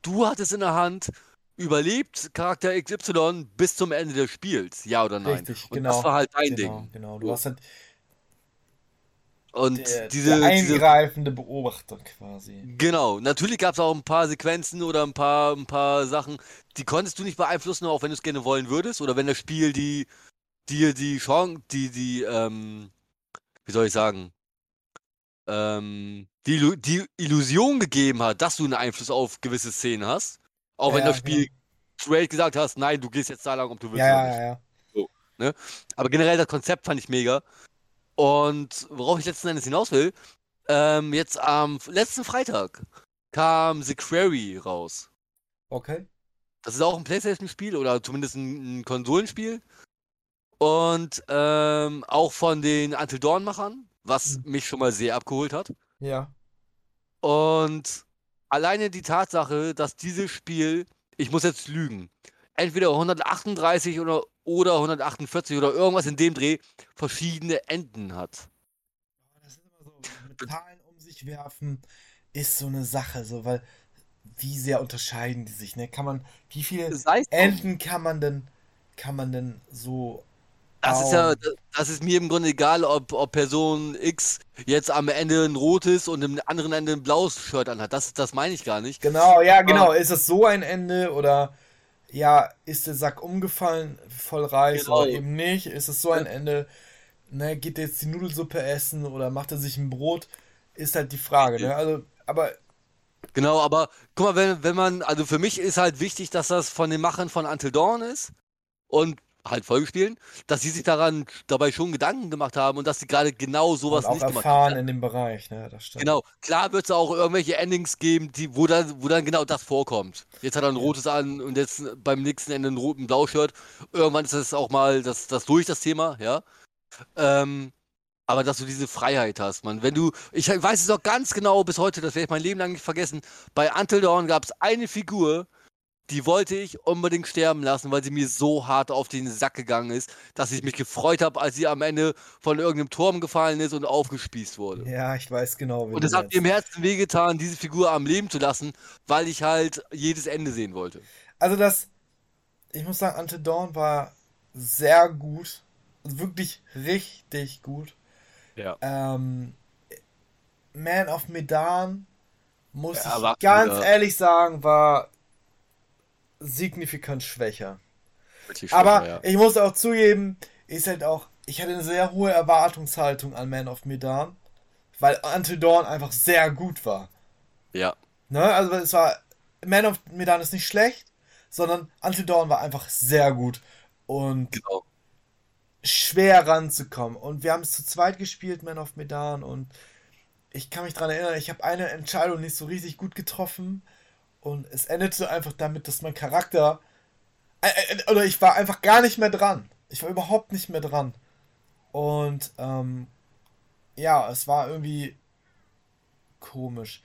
[0.02, 1.10] Du hattest in der Hand,
[1.58, 5.48] überlebt Charakter XY bis zum Ende des Spiels, ja oder nein?
[5.48, 5.96] Richtig, Und genau.
[5.96, 6.90] das war halt dein Genau, Ding.
[6.92, 7.20] genau.
[7.20, 7.60] Du hast halt
[9.58, 12.64] Und der, diese, der diese eingreifende Beobachter quasi.
[12.78, 16.38] Genau, natürlich gab es auch ein paar Sequenzen oder ein paar, ein paar Sachen,
[16.78, 19.38] die konntest du nicht beeinflussen, auch wenn du es gerne wollen würdest, oder wenn das
[19.38, 20.08] Spiel die
[20.70, 22.92] dir die Chance, die, die, ähm,
[23.66, 24.32] wie soll ich sagen,
[25.48, 30.40] ähm, die, die Illusion gegeben hat, dass du einen Einfluss auf gewisse Szenen hast.
[30.78, 31.48] Auch wenn Ja, das Spiel
[32.00, 34.58] straight gesagt hast, nein, du gehst jetzt da lang, ob du willst Ja, ja, ja,
[35.40, 35.54] ja.
[35.96, 37.42] Aber generell das Konzept fand ich mega.
[38.18, 40.12] Und worauf ich letzten Endes hinaus will,
[40.68, 42.82] ähm, jetzt am letzten Freitag
[43.32, 45.12] kam The Quarry raus.
[45.70, 46.08] Okay.
[46.64, 49.62] Das ist auch ein PlayStation-Spiel oder zumindest ein, ein Konsolenspiel.
[50.58, 54.52] Und ähm, auch von den Until Dawn-Machern, was Mhm.
[54.52, 55.72] mich schon mal sehr abgeholt hat.
[56.00, 56.32] Ja.
[57.22, 58.06] Und
[58.50, 60.88] alleine die Tatsache, dass dieses Spiel,
[61.18, 62.10] ich muss jetzt lügen,
[62.56, 66.58] entweder 138 oder, oder 148 oder irgendwas in dem Dreh,
[66.96, 68.50] verschiedene Enden hat.
[69.44, 69.94] Das ist immer so,
[70.28, 71.82] mit Zahlen um sich werfen
[72.34, 73.64] ist so eine Sache, so, weil
[74.38, 75.88] wie sehr unterscheiden die sich, ne?
[75.88, 77.24] Kann man, wie viele es drum.
[77.30, 78.48] Enden kann man denn,
[78.96, 80.24] kann man denn so
[80.82, 81.34] Das ist ja,
[81.76, 86.08] das ist mir im Grunde egal, ob, ob Person X jetzt am Ende ein rotes
[86.08, 87.94] und am anderen Ende ein blaues Shirt anhat.
[87.94, 89.02] Das, das meine ich gar nicht.
[89.02, 89.92] Genau, ja, genau.
[89.92, 91.56] Ist es so ein Ende oder
[92.12, 95.04] ja, ist der Sack umgefallen, voll Reis Genau.
[95.04, 95.68] oder eben nicht?
[95.68, 96.68] Ist es so ein Ende,
[97.30, 100.28] ne, geht er jetzt die Nudelsuppe essen oder macht er sich ein Brot?
[100.76, 101.76] Ist halt die Frage, ne?
[101.76, 102.52] Also, aber
[103.34, 106.70] Genau, aber guck mal, wenn, wenn man, also für mich ist halt wichtig, dass das
[106.70, 108.32] von den Machern von Until Dawn ist
[108.88, 109.20] und
[109.52, 113.34] halt Folgespielen, dass sie sich daran dabei schon Gedanken gemacht haben und dass sie gerade
[113.34, 114.80] genau sowas und auch nicht gemacht erfahren haben.
[114.80, 115.68] in dem Bereich, ne?
[115.70, 116.02] Das stimmt.
[116.04, 119.64] Genau, klar wird es auch irgendwelche Endings geben, die, wo, dann, wo dann genau das
[119.64, 120.28] vorkommt.
[120.42, 120.82] Jetzt hat er ein Ja.
[120.82, 123.54] rotes an und jetzt beim nächsten Ende ein roten Blaushirt.
[123.94, 126.44] Irgendwann ist das auch mal das, das durch, das Thema, ja.
[127.16, 127.72] Ähm,
[128.28, 129.84] aber dass du diese Freiheit hast, man.
[129.84, 132.60] Wenn du, ich weiß es auch ganz genau bis heute, das werde ich mein Leben
[132.60, 133.22] lang nicht vergessen.
[133.56, 135.48] Bei Until Dawn gab es eine Figur,
[136.10, 139.92] die wollte ich unbedingt sterben lassen, weil sie mir so hart auf den Sack gegangen
[139.92, 143.74] ist, dass ich mich gefreut habe, als sie am Ende von irgendeinem Turm gefallen ist
[143.74, 144.90] und aufgespießt wurde.
[144.90, 146.46] Ja, ich weiß genau, wie Und es hat mir im.
[146.46, 148.72] Herzen wehgetan, diese Figur am Leben zu lassen,
[149.06, 151.02] weil ich halt jedes Ende sehen wollte.
[151.40, 151.88] Also das,
[152.72, 154.14] ich muss sagen, Until Dawn war
[154.54, 155.64] sehr gut.
[156.04, 157.96] Also wirklich richtig gut.
[158.56, 158.78] Ja.
[158.82, 159.54] Ähm,
[160.74, 162.08] Man of Medan,
[162.72, 165.10] muss Ja, ich ganz wieder- ehrlich sagen, war
[166.40, 167.80] signifikant schwächer.
[168.48, 169.20] Wirklich Aber ja.
[169.24, 173.68] ich muss auch zugeben, ist halt auch, ich hatte eine sehr hohe Erwartungshaltung an Man
[173.68, 174.36] of Medan,
[175.00, 177.10] weil Until Dawn einfach sehr gut war.
[177.74, 177.96] Ja.
[178.30, 178.44] Ne?
[178.44, 179.18] Also es war,
[179.66, 181.12] Man of Medan ist nicht schlecht,
[181.50, 183.62] sondern Until Dawn war einfach sehr gut
[184.06, 184.84] und Genau.
[185.84, 187.18] schwer ranzukommen.
[187.18, 189.68] Und wir haben es zu zweit gespielt, Man of Medan, und
[190.52, 193.84] ich kann mich daran erinnern, ich habe eine Entscheidung nicht so richtig gut getroffen
[194.48, 196.80] und es endete einfach damit, dass mein Charakter
[197.62, 199.70] äh, äh, oder ich war einfach gar nicht mehr dran.
[199.90, 201.14] Ich war überhaupt nicht mehr dran.
[201.92, 203.08] Und ähm,
[203.98, 205.18] ja, es war irgendwie
[206.40, 207.04] komisch.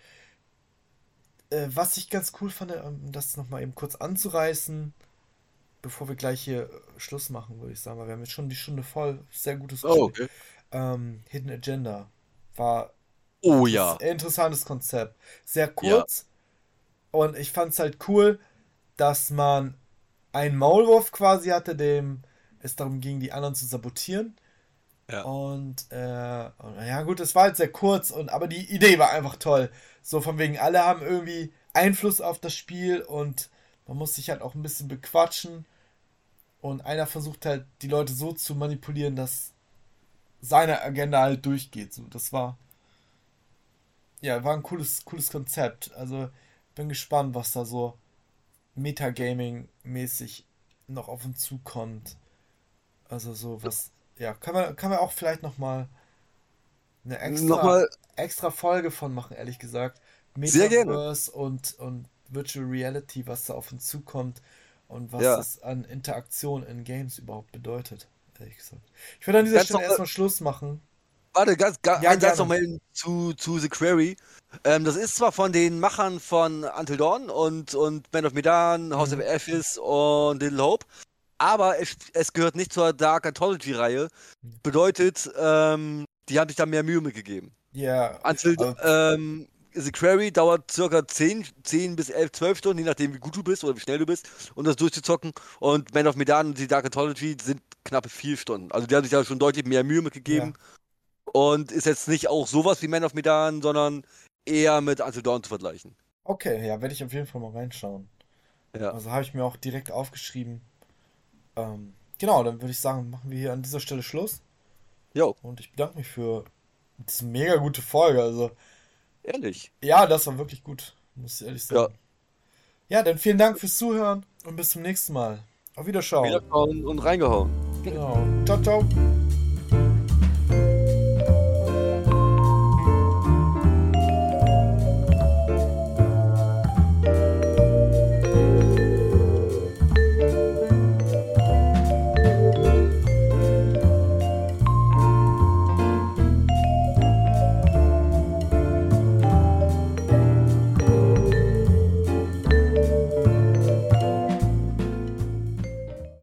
[1.50, 4.94] Äh, was ich ganz cool fand, um das nochmal eben kurz anzureißen,
[5.80, 8.48] bevor wir gleich hier äh, Schluss machen, würde ich sagen, weil wir haben jetzt schon
[8.48, 9.18] die Stunde voll.
[9.32, 10.28] Sehr gutes Oh, okay.
[10.70, 12.08] Ähm, Hidden Agenda
[12.54, 12.92] war
[13.40, 13.96] Oh ja.
[13.96, 15.16] interessantes Konzept.
[15.44, 16.26] Sehr kurz.
[17.12, 18.40] Und ich fand es halt cool,
[18.96, 19.76] dass man
[20.32, 22.22] einen Maulwurf quasi hatte, dem
[22.60, 24.36] es darum ging, die anderen zu sabotieren.
[25.10, 25.22] Ja.
[25.22, 29.36] Und, äh, ja gut, es war halt sehr kurz, und aber die Idee war einfach
[29.36, 29.70] toll.
[30.02, 33.50] So von wegen, alle haben irgendwie Einfluss auf das Spiel und
[33.86, 35.66] man muss sich halt auch ein bisschen bequatschen.
[36.60, 39.52] Und einer versucht halt, die Leute so zu manipulieren, dass
[40.40, 41.92] seine Agenda halt durchgeht.
[41.92, 42.56] So, das war.
[44.20, 45.92] Ja, war ein cooles, cooles Konzept.
[45.94, 46.30] Also,
[46.74, 47.98] bin gespannt, was da so
[48.76, 50.44] Metagaming-mäßig
[50.88, 52.16] noch auf uns zukommt.
[53.08, 53.90] Also so was.
[54.18, 55.88] Ja, kann man, kann man auch vielleicht nochmal
[57.04, 60.00] eine extra, Nochmal, extra Folge von machen, ehrlich gesagt.
[60.36, 60.92] Sehr gerne.
[60.92, 64.40] Metaverse und, und Virtual Reality, was da auf uns zukommt
[64.88, 65.36] und was Ja.
[65.36, 68.08] das an Interaktion in Games überhaupt bedeutet,
[68.38, 68.82] ehrlich gesagt.
[69.20, 70.80] Ich würde an dieser Ganz Stelle erstmal Schluss machen.
[71.34, 72.38] Warte, ganz, ganz, Ja, ein Satz gerne.
[72.38, 74.16] noch mal zu, zu The Quarry.
[74.64, 78.94] Ähm, das ist zwar von den Machern von Until Dawn und, und Man of Medan,
[78.94, 79.20] House Mhm.
[79.20, 80.86] of Ashes und Little Hope,
[81.38, 84.08] aber es, es gehört nicht zur Dark Anthology-Reihe.
[84.62, 87.52] Bedeutet, ähm, die haben sich da mehr Mühe mitgegeben.
[87.72, 92.84] Ja, Until, aber- ähm, The Quarry dauert circa 10, 10 bis 11, 12 Stunden, je
[92.84, 95.32] nachdem wie gut du bist oder wie schnell du bist, um das durchzuzocken.
[95.60, 98.70] Und Man of Medan und die Dark Anthology sind knappe 4 Stunden.
[98.70, 100.52] Also die haben sich da schon deutlich mehr Mühe mitgegeben.
[101.32, 104.04] Und ist jetzt nicht auch sowas wie Man of Medan, sondern
[104.44, 105.94] eher mit Until Dawn zu vergleichen.
[106.24, 108.08] Okay, ja, werde ich auf jeden Fall mal reinschauen.
[108.78, 108.90] Ja.
[108.90, 110.60] Also habe ich mir auch direkt aufgeschrieben.
[111.56, 114.40] Ähm, genau, dann würde ich sagen, machen wir hier an dieser Stelle Schluss.
[115.14, 116.44] Jo, Und ich bedanke mich für
[116.98, 118.22] diese mega gute Folge.
[118.22, 118.50] Also,
[119.22, 119.72] ehrlich.
[119.82, 121.94] ja, das war wirklich gut, muss ich ehrlich sagen.
[122.88, 125.42] Ja, dann vielen Dank fürs Zuhören und bis zum nächsten Mal.
[125.76, 126.28] Auf Wiederschauen.
[126.28, 127.50] Wiederschauen und reingehauen.
[127.82, 128.22] Genau.
[128.44, 128.84] Ciao, ciao.